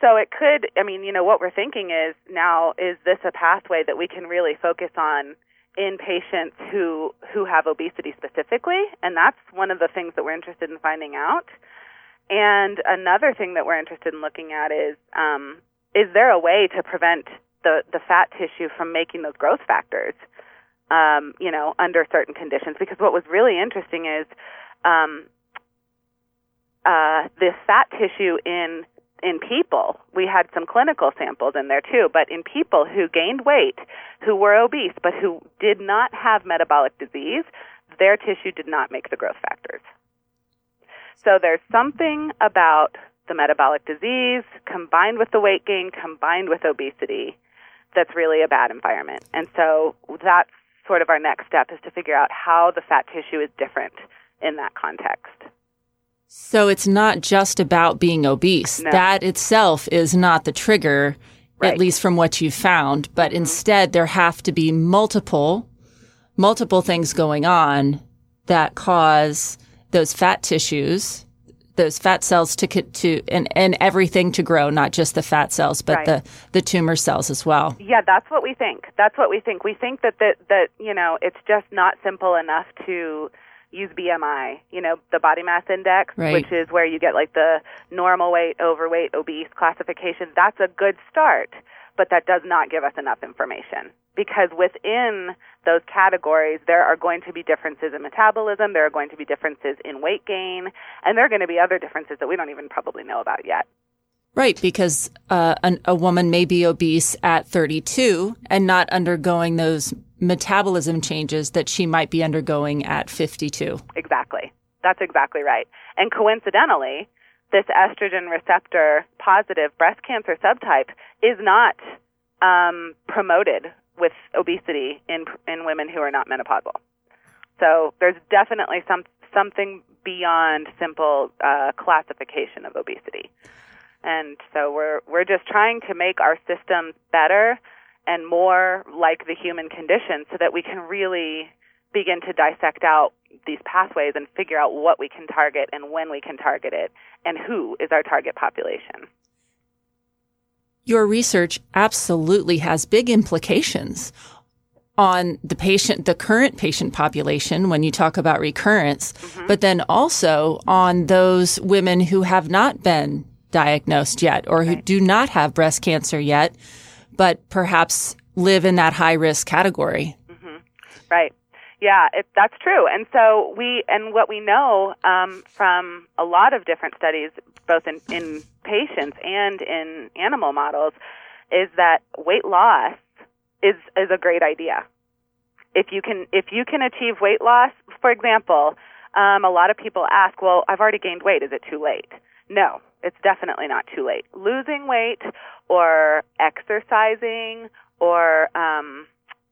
so 0.00 0.16
it 0.16 0.30
could, 0.30 0.70
I 0.78 0.84
mean, 0.84 1.02
you 1.02 1.12
know, 1.12 1.24
what 1.24 1.40
we're 1.40 1.50
thinking 1.50 1.90
is 1.90 2.14
now 2.30 2.72
is 2.78 2.96
this 3.04 3.18
a 3.24 3.32
pathway 3.32 3.82
that 3.86 3.98
we 3.98 4.06
can 4.06 4.24
really 4.24 4.56
focus 4.60 4.90
on 4.96 5.34
in 5.76 5.98
patients 5.98 6.56
who 6.70 7.14
who 7.32 7.44
have 7.44 7.66
obesity 7.66 8.14
specifically, 8.16 8.82
and 9.02 9.16
that's 9.16 9.38
one 9.52 9.70
of 9.70 9.78
the 9.78 9.88
things 9.92 10.12
that 10.16 10.24
we're 10.24 10.34
interested 10.34 10.70
in 10.70 10.78
finding 10.78 11.14
out. 11.14 11.46
And 12.30 12.78
another 12.84 13.34
thing 13.36 13.54
that 13.54 13.64
we're 13.64 13.78
interested 13.78 14.12
in 14.12 14.20
looking 14.20 14.52
at 14.52 14.70
is 14.70 14.96
um, 15.16 15.58
is 15.94 16.06
there 16.14 16.30
a 16.30 16.38
way 16.38 16.68
to 16.76 16.82
prevent 16.82 17.26
the 17.64 17.82
the 17.92 18.00
fat 18.06 18.30
tissue 18.32 18.68
from 18.76 18.92
making 18.92 19.22
those 19.22 19.36
growth 19.38 19.60
factors. 19.66 20.14
Um, 20.90 21.34
you 21.38 21.50
know, 21.50 21.74
under 21.78 22.06
certain 22.10 22.32
conditions, 22.32 22.76
because 22.78 22.98
what 22.98 23.12
was 23.12 23.22
really 23.28 23.60
interesting 23.60 24.06
is 24.06 24.26
um, 24.86 25.26
uh, 26.86 27.28
this 27.38 27.52
fat 27.66 27.88
tissue 27.90 28.38
in 28.46 28.86
in 29.22 29.38
people. 29.40 29.98
We 30.14 30.26
had 30.26 30.48
some 30.54 30.64
clinical 30.64 31.10
samples 31.18 31.54
in 31.58 31.68
there 31.68 31.80
too, 31.80 32.08
but 32.12 32.30
in 32.30 32.42
people 32.42 32.86
who 32.86 33.08
gained 33.08 33.44
weight, 33.44 33.78
who 34.24 34.36
were 34.36 34.54
obese, 34.54 34.92
but 35.02 35.12
who 35.12 35.42
did 35.60 35.80
not 35.80 36.14
have 36.14 36.46
metabolic 36.46 36.96
disease, 36.98 37.44
their 37.98 38.16
tissue 38.16 38.52
did 38.54 38.68
not 38.68 38.90
make 38.90 39.10
the 39.10 39.16
growth 39.16 39.36
factors. 39.42 39.80
So 41.16 41.38
there's 41.40 41.60
something 41.72 42.30
about 42.40 42.96
the 43.26 43.34
metabolic 43.34 43.84
disease 43.84 44.44
combined 44.64 45.18
with 45.18 45.30
the 45.32 45.40
weight 45.40 45.66
gain, 45.66 45.90
combined 45.90 46.48
with 46.48 46.64
obesity, 46.64 47.36
that's 47.94 48.14
really 48.14 48.42
a 48.42 48.48
bad 48.48 48.70
environment. 48.70 49.24
And 49.34 49.48
so 49.56 49.96
that's 50.22 50.50
sort 50.88 51.02
of 51.02 51.08
our 51.10 51.20
next 51.20 51.46
step 51.46 51.68
is 51.72 51.78
to 51.84 51.90
figure 51.92 52.16
out 52.16 52.30
how 52.32 52.72
the 52.74 52.80
fat 52.80 53.06
tissue 53.14 53.40
is 53.40 53.50
different 53.58 53.92
in 54.42 54.56
that 54.56 54.74
context. 54.74 55.30
So 56.26 56.68
it's 56.68 56.86
not 56.86 57.20
just 57.20 57.60
about 57.60 58.00
being 58.00 58.26
obese. 58.26 58.80
No. 58.80 58.90
That 58.90 59.22
itself 59.22 59.88
is 59.92 60.16
not 60.16 60.44
the 60.44 60.52
trigger, 60.52 61.16
Right. 61.60 61.72
at 61.72 61.78
least 61.78 62.00
from 62.00 62.16
what 62.16 62.40
you've 62.40 62.54
found. 62.54 63.12
But 63.14 63.30
mm-hmm. 63.30 63.38
instead, 63.38 63.92
there 63.92 64.06
have 64.06 64.42
to 64.44 64.52
be 64.52 64.70
multiple, 64.72 65.68
multiple 66.36 66.82
things 66.82 67.12
going 67.12 67.44
on 67.44 68.00
that 68.46 68.74
cause 68.74 69.58
those 69.90 70.12
fat 70.12 70.42
tissues, 70.42 71.26
those 71.78 71.98
fat 71.98 72.22
cells 72.22 72.54
to 72.56 72.66
to 72.66 73.22
and, 73.28 73.48
and 73.56 73.74
everything 73.80 74.30
to 74.32 74.42
grow, 74.42 74.68
not 74.68 74.92
just 74.92 75.14
the 75.14 75.22
fat 75.22 75.50
cells, 75.52 75.80
but 75.80 75.96
Right. 75.96 76.06
the 76.06 76.22
the 76.52 76.60
tumor 76.60 76.96
cells 76.96 77.30
as 77.30 77.46
well. 77.46 77.74
Yeah, 77.80 78.02
that's 78.02 78.30
what 78.30 78.42
we 78.42 78.52
think. 78.52 78.88
That's 78.98 79.16
what 79.16 79.30
we 79.30 79.40
think. 79.40 79.64
We 79.64 79.72
think 79.72 80.02
that 80.02 80.18
that 80.18 80.36
that 80.50 80.68
you 80.78 80.92
know 80.92 81.16
it's 81.22 81.38
just 81.46 81.66
not 81.72 81.94
simple 82.02 82.34
enough 82.34 82.66
to 82.84 83.30
use 83.70 83.90
BMI, 83.96 84.58
you 84.70 84.80
know, 84.80 84.96
the 85.12 85.18
body 85.18 85.42
mass 85.42 85.62
index, 85.68 86.14
Right. 86.16 86.32
which 86.32 86.50
is 86.50 86.70
where 86.70 86.86
you 86.86 86.98
get 86.98 87.12
like 87.14 87.34
the 87.34 87.60
normal 87.90 88.32
weight, 88.32 88.56
overweight, 88.60 89.14
obese 89.14 89.48
classification. 89.54 90.28
That's 90.34 90.58
a 90.58 90.68
good 90.68 90.96
start, 91.10 91.50
but 91.98 92.08
that 92.10 92.24
does 92.24 92.40
not 92.44 92.70
give 92.70 92.84
us 92.84 92.94
enough 92.96 93.18
information 93.22 93.92
because 94.16 94.48
within 94.56 95.34
those 95.66 95.82
categories 95.92 96.60
there 96.66 96.82
are 96.82 96.96
going 96.96 97.20
to 97.26 97.32
be 97.32 97.42
differences 97.42 97.92
in 97.94 98.00
metabolism, 98.02 98.72
there 98.72 98.86
are 98.86 98.90
going 98.90 99.10
to 99.10 99.16
be 99.16 99.26
differences 99.26 99.76
in 99.84 100.00
weight 100.00 100.24
gain, 100.24 100.68
and 101.04 101.18
there 101.18 101.26
are 101.26 101.28
going 101.28 101.42
to 101.42 101.46
be 101.46 101.58
other 101.58 101.78
differences 101.78 102.16
that 102.20 102.28
we 102.28 102.36
don't 102.36 102.48
even 102.48 102.68
probably 102.68 103.04
know 103.04 103.20
about 103.20 103.44
yet. 103.44 103.66
Right, 104.34 104.60
because 104.62 105.10
uh, 105.30 105.56
an, 105.62 105.80
a 105.84 105.94
woman 105.94 106.30
may 106.30 106.44
be 106.44 106.64
obese 106.64 107.16
at 107.22 107.48
32 107.48 108.36
and 108.46 108.66
not 108.66 108.88
undergoing 108.90 109.56
those 109.56 109.92
metabolism 110.20 111.00
changes 111.00 111.50
that 111.50 111.68
she 111.68 111.86
might 111.86 112.10
be 112.10 112.22
undergoing 112.22 112.84
at 112.86 113.10
52. 113.10 113.80
Exactly. 113.96 114.52
That's 114.82 115.00
exactly 115.00 115.42
right. 115.42 115.66
And 115.96 116.12
coincidentally, 116.12 117.08
this 117.52 117.64
estrogen 117.66 118.30
receptor 118.30 119.06
positive 119.18 119.76
breast 119.78 120.00
cancer 120.06 120.36
subtype 120.42 120.90
is 121.22 121.38
not 121.40 121.76
um, 122.42 122.94
promoted 123.06 123.66
with 123.98 124.12
obesity 124.36 125.02
in 125.08 125.24
in 125.46 125.64
women 125.64 125.88
who 125.88 126.00
are 126.00 126.10
not 126.10 126.28
menopausal. 126.28 126.76
So 127.60 127.94
there's 128.00 128.16
definitely 128.30 128.82
some 128.86 129.04
something 129.34 129.82
beyond 130.04 130.68
simple 130.78 131.30
uh, 131.44 131.72
classification 131.76 132.64
of 132.64 132.76
obesity. 132.76 133.30
And 134.04 134.36
so 134.52 134.72
we're 134.72 135.00
we're 135.08 135.24
just 135.24 135.46
trying 135.46 135.80
to 135.88 135.94
make 135.94 136.20
our 136.20 136.38
systems 136.46 136.94
better 137.10 137.58
and 138.06 138.26
more 138.26 138.84
like 138.96 139.26
the 139.26 139.34
human 139.34 139.68
condition 139.68 140.24
so 140.30 140.36
that 140.40 140.52
we 140.52 140.62
can 140.62 140.78
really 140.78 141.50
begin 141.92 142.20
to 142.22 142.32
dissect 142.32 142.84
out 142.84 143.12
these 143.46 143.58
pathways 143.64 144.12
and 144.14 144.26
figure 144.36 144.58
out 144.58 144.74
what 144.74 144.98
we 144.98 145.08
can 145.08 145.26
target 145.26 145.68
and 145.72 145.90
when 145.90 146.10
we 146.10 146.20
can 146.20 146.36
target 146.36 146.72
it 146.72 146.92
and 147.24 147.38
who 147.38 147.76
is 147.80 147.88
our 147.90 148.02
target 148.02 148.34
population. 148.34 149.06
Your 150.84 151.06
research 151.06 151.60
absolutely 151.74 152.58
has 152.58 152.86
big 152.86 153.10
implications 153.10 154.12
on 154.96 155.38
the 155.44 155.54
patient, 155.54 156.06
the 156.06 156.14
current 156.14 156.56
patient 156.56 156.92
population 156.92 157.68
when 157.68 157.82
you 157.82 157.90
talk 157.90 158.16
about 158.16 158.40
recurrence, 158.40 159.12
mm-hmm. 159.12 159.46
but 159.46 159.60
then 159.60 159.80
also 159.88 160.60
on 160.66 161.06
those 161.06 161.60
women 161.60 162.00
who 162.00 162.22
have 162.22 162.50
not 162.50 162.82
been 162.82 163.24
diagnosed 163.50 164.22
yet 164.22 164.44
or 164.48 164.64
who 164.64 164.76
do 164.76 165.00
not 165.00 165.28
have 165.28 165.54
breast 165.54 165.82
cancer 165.82 166.18
yet, 166.18 166.54
but 167.16 167.48
perhaps 167.48 168.16
live 168.34 168.64
in 168.64 168.74
that 168.74 168.92
high 168.92 169.12
risk 169.12 169.46
category. 169.46 170.16
Mm-hmm. 170.28 170.56
Right. 171.10 171.32
Yeah, 171.80 172.08
it, 172.12 172.26
that's 172.34 172.54
true. 172.60 172.86
And 172.88 173.06
so 173.12 173.54
we, 173.56 173.84
and 173.88 174.12
what 174.12 174.28
we 174.28 174.40
know 174.40 174.94
um, 175.04 175.42
from 175.56 176.08
a 176.18 176.24
lot 176.24 176.52
of 176.52 176.64
different 176.64 176.94
studies, 176.96 177.30
both 177.66 177.86
in, 177.86 178.00
in 178.10 178.42
patients 178.64 179.16
and 179.24 179.62
in 179.62 180.10
animal 180.16 180.52
models, 180.52 180.92
is 181.52 181.68
that 181.76 181.98
weight 182.16 182.44
loss 182.44 182.94
is 183.62 183.76
is 183.96 184.10
a 184.12 184.18
great 184.18 184.42
idea. 184.42 184.84
If 185.74 185.86
you 185.92 186.02
can 186.02 186.26
if 186.32 186.46
you 186.52 186.64
can 186.64 186.82
achieve 186.82 187.20
weight 187.20 187.40
loss, 187.40 187.70
for 188.00 188.10
example, 188.10 188.74
um, 189.14 189.44
a 189.44 189.50
lot 189.50 189.70
of 189.70 189.76
people 189.76 190.06
ask, 190.10 190.40
"Well, 190.42 190.64
I've 190.68 190.80
already 190.80 190.98
gained 190.98 191.22
weight. 191.22 191.42
Is 191.42 191.52
it 191.52 191.62
too 191.70 191.82
late?" 191.82 192.10
No, 192.48 192.80
it's 193.02 193.16
definitely 193.22 193.68
not 193.68 193.86
too 193.94 194.06
late. 194.06 194.24
Losing 194.34 194.86
weight 194.86 195.22
or 195.68 196.22
exercising 196.40 197.68
or 198.00 198.48
um, 198.56 199.06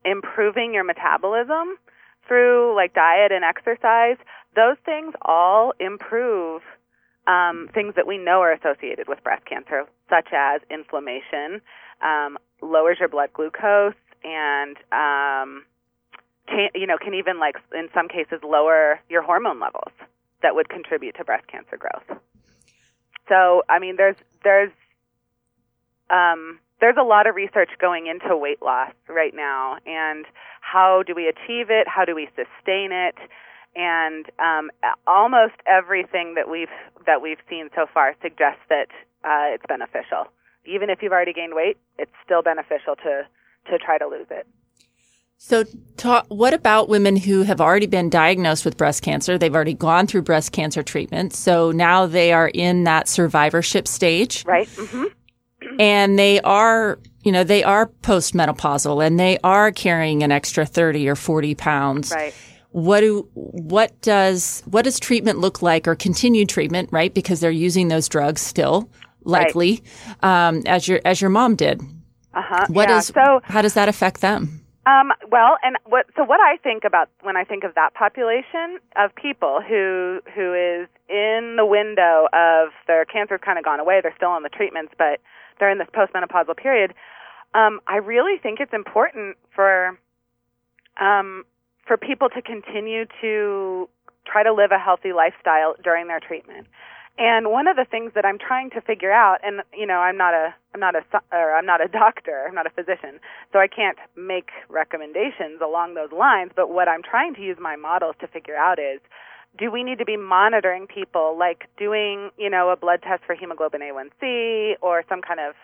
improving 0.05 0.75
your 0.75 0.85
metabolism 0.85 1.79
through 2.27 2.75
like 2.75 2.95
diet 2.95 3.33
and 3.33 3.45
exercise, 3.45 4.17
those 4.55 4.77
things 4.85 5.15
all 5.23 5.73
improve 5.81 6.62
um, 7.27 7.69
things 7.75 7.95
that 7.97 8.07
we 8.07 8.19
know 8.19 8.41
are 8.41 8.53
associated 8.53 9.09
with 9.09 9.23
breast 9.25 9.45
cancer, 9.47 9.85
such 10.09 10.29
as 10.33 10.61
inflammation, 10.71 11.61
um, 12.03 12.39
lowers 12.62 12.99
your 13.01 13.09
blood 13.09 13.31
glucose, 13.33 13.95
and 14.23 14.77
um, 14.93 15.65
can, 16.47 16.69
you 16.75 16.87
know 16.87 16.97
can 16.99 17.15
even 17.15 17.39
like 17.39 17.57
in 17.75 17.89
some 17.93 18.09
cases 18.09 18.41
lower 18.45 19.01
your 19.09 19.23
hormone 19.23 19.61
levels 19.61 19.93
that 20.43 20.55
would 20.55 20.69
contribute 20.69 21.17
to 21.17 21.25
breast 21.25 21.47
cancer 21.49 21.77
growth. 21.77 22.21
So 23.29 23.62
I 23.69 23.79
mean, 23.79 23.97
there's 23.97 24.17
there's 24.45 24.73
um, 26.11 26.61
there's 26.81 26.97
a 26.99 27.05
lot 27.05 27.27
of 27.27 27.35
research 27.35 27.71
going 27.81 28.07
into 28.07 28.37
weight 28.37 28.62
loss 28.62 28.93
right 29.09 29.35
now, 29.35 29.79
and 29.87 30.27
how 30.61 31.03
do 31.07 31.15
we 31.15 31.27
achieve 31.29 31.71
it? 31.71 31.89
How 31.89 32.05
do 32.05 32.15
we 32.15 32.29
sustain 32.37 32.91
it? 32.93 33.17
And 33.75 34.27
um, 34.39 34.71
almost 35.07 35.55
everything 35.67 36.35
that 36.35 36.51
we've 36.51 36.69
that 37.07 37.23
we've 37.23 37.39
seen 37.49 37.69
so 37.75 37.87
far 37.93 38.15
suggests 38.23 38.62
that 38.69 38.89
uh, 39.25 39.55
it's 39.55 39.65
beneficial. 39.69 40.27
Even 40.65 40.91
if 40.91 41.03
you've 41.03 41.12
already 41.12 41.33
gained 41.33 41.55
weight, 41.55 41.77
it's 41.99 42.12
still 42.25 42.43
beneficial 42.43 42.97
to 42.97 43.23
to 43.71 43.79
try 43.79 43.99
to 43.99 44.07
lose 44.07 44.27
it. 44.31 44.47
So, 45.39 45.65
ta- 45.99 46.25
what 46.29 46.55
about 46.55 46.89
women 46.89 47.15
who 47.15 47.43
have 47.43 47.61
already 47.61 47.87
been 47.87 48.09
diagnosed 48.09 48.65
with 48.65 48.79
breast 48.79 49.03
cancer? 49.03 49.37
They've 49.37 49.55
already 49.55 49.75
gone 49.75 50.07
through 50.07 50.23
breast 50.23 50.53
cancer 50.53 50.83
treatment. 50.83 51.35
So 51.35 51.71
now 51.73 52.07
they 52.07 52.33
are 52.33 52.49
in 52.49 52.85
that 52.85 53.07
survivorship 53.07 53.87
stage. 53.87 54.45
Right? 54.47 54.69
hmm 54.69 55.05
and 55.79 56.19
they 56.19 56.40
are 56.42 56.99
you 57.25 57.33
know 57.33 57.45
they 57.45 57.64
are 57.64 57.87
postmenopausal 58.03 59.05
and 59.05 59.19
they 59.19 59.38
are 59.42 59.71
carrying 59.73 60.23
an 60.23 60.31
extra 60.33 60.66
30 60.66 61.09
or 61.09 61.16
40 61.16 61.55
pounds 61.55 62.12
Right. 62.12 62.35
what 62.71 63.01
do 63.01 63.29
what 63.35 63.99
does 64.03 64.62
what 64.66 64.83
does 64.85 65.01
treatment 65.01 65.38
look 65.38 65.62
like 65.62 65.88
or 65.88 65.95
continued 65.95 66.49
treatment 66.49 66.88
right 66.92 67.12
because 67.12 67.40
they're 67.40 67.51
using 67.51 67.88
those 67.88 68.09
drugs 68.09 68.40
still 68.42 68.90
likely 69.25 69.83
um, 70.23 70.62
as 70.66 70.87
your 70.88 71.01
as 71.05 71.21
your 71.21 71.31
mom 71.31 71.57
did 71.57 71.81
Uh 72.35 72.42
huh. 72.45 72.66
What 72.69 72.88
yeah. 72.88 72.99
is 72.99 73.07
so? 73.07 73.40
how 73.45 73.62
does 73.62 73.75
that 73.75 73.88
affect 73.88 74.21
them 74.21 74.61
Um, 74.87 75.11
well, 75.33 75.57
and 75.64 75.77
what 75.87 76.07
so 76.16 76.23
what 76.23 76.40
I 76.40 76.59
think 76.59 76.85
about 76.85 77.09
when 77.23 77.37
I 77.37 77.42
think 77.45 77.64
of 77.64 77.75
that 77.75 77.95
population 77.95 78.79
of 78.95 79.12
people 79.16 79.61
who 79.66 80.21
who 80.35 80.55
is 80.55 80.87
in 81.09 81.55
the 81.57 81.66
window 81.66 82.27
of 82.33 82.71
their 82.87 83.05
cancer's 83.05 83.40
kind 83.45 83.59
of 83.59 83.64
gone 83.64 83.81
away, 83.81 84.01
they're 84.03 84.14
still 84.16 84.31
on 84.31 84.42
the 84.45 84.49
treatments, 84.49 84.92
but 84.99 85.19
they're 85.59 85.71
this 85.79 85.88
postmenopausal 85.95 86.57
period. 86.57 86.95
Um, 87.55 87.81
I 87.87 87.97
really 87.97 88.38
think 88.38 88.61
it's 88.61 88.73
important 88.73 89.37
for 89.55 89.99
um, 91.01 91.45
for 91.87 91.97
people 91.97 92.29
to 92.31 92.42
continue 92.42 93.07
to 93.21 93.88
try 94.27 94.42
to 94.42 94.53
live 94.53 94.73
a 94.73 94.79
healthy 94.79 95.12
lifestyle 95.12 95.75
during 95.83 96.09
their 96.09 96.21
treatment. 96.21 96.66
And 97.19 97.51
one 97.51 97.66
of 97.66 97.77
the 97.77 97.87
things 97.87 98.12
that 98.14 98.27
I'm 98.27 98.38
trying 98.38 98.69
to 98.71 98.81
figure 98.83 99.12
out, 99.12 99.38
and 99.42 99.62
you 99.73 99.87
know, 99.87 100.01
I'm 100.01 100.19
not 100.19 100.35
a, 100.35 100.55
I'm 100.75 100.81
not 100.81 100.95
a, 100.95 101.03
or 101.33 101.55
I'm 101.55 101.64
not 101.64 101.83
a 101.83 101.88
doctor, 102.03 102.45
I'm 102.47 102.55
not 102.55 102.66
a 102.66 102.71
physician, 102.71 103.21
so 103.53 103.59
I 103.59 103.69
can't 103.69 103.97
make 104.16 104.51
recommendations 104.69 105.61
along 105.62 105.95
those 105.95 106.12
lines. 106.12 106.51
But 106.55 106.71
what 106.71 106.88
I'm 106.88 107.03
trying 107.03 107.35
to 107.37 107.40
use 107.40 107.57
my 107.61 107.77
models 107.77 108.16
to 108.21 108.27
figure 108.27 108.57
out 108.57 108.79
is, 108.79 109.01
do 109.59 109.71
we 109.71 109.83
need 109.83 109.99
to 109.99 110.05
be 110.05 110.16
monitoring 110.16 110.87
people, 110.87 111.37
like 111.38 111.69
doing, 111.79 112.31
you 112.37 112.51
know, 112.51 112.71
a 112.71 112.77
blood 112.77 113.03
test 113.03 113.23
for 113.25 113.35
hemoglobin 113.35 113.81
A1C 113.81 114.75
or 114.81 115.05
some 115.09 115.23
kind 115.23 115.40
of 115.40 115.55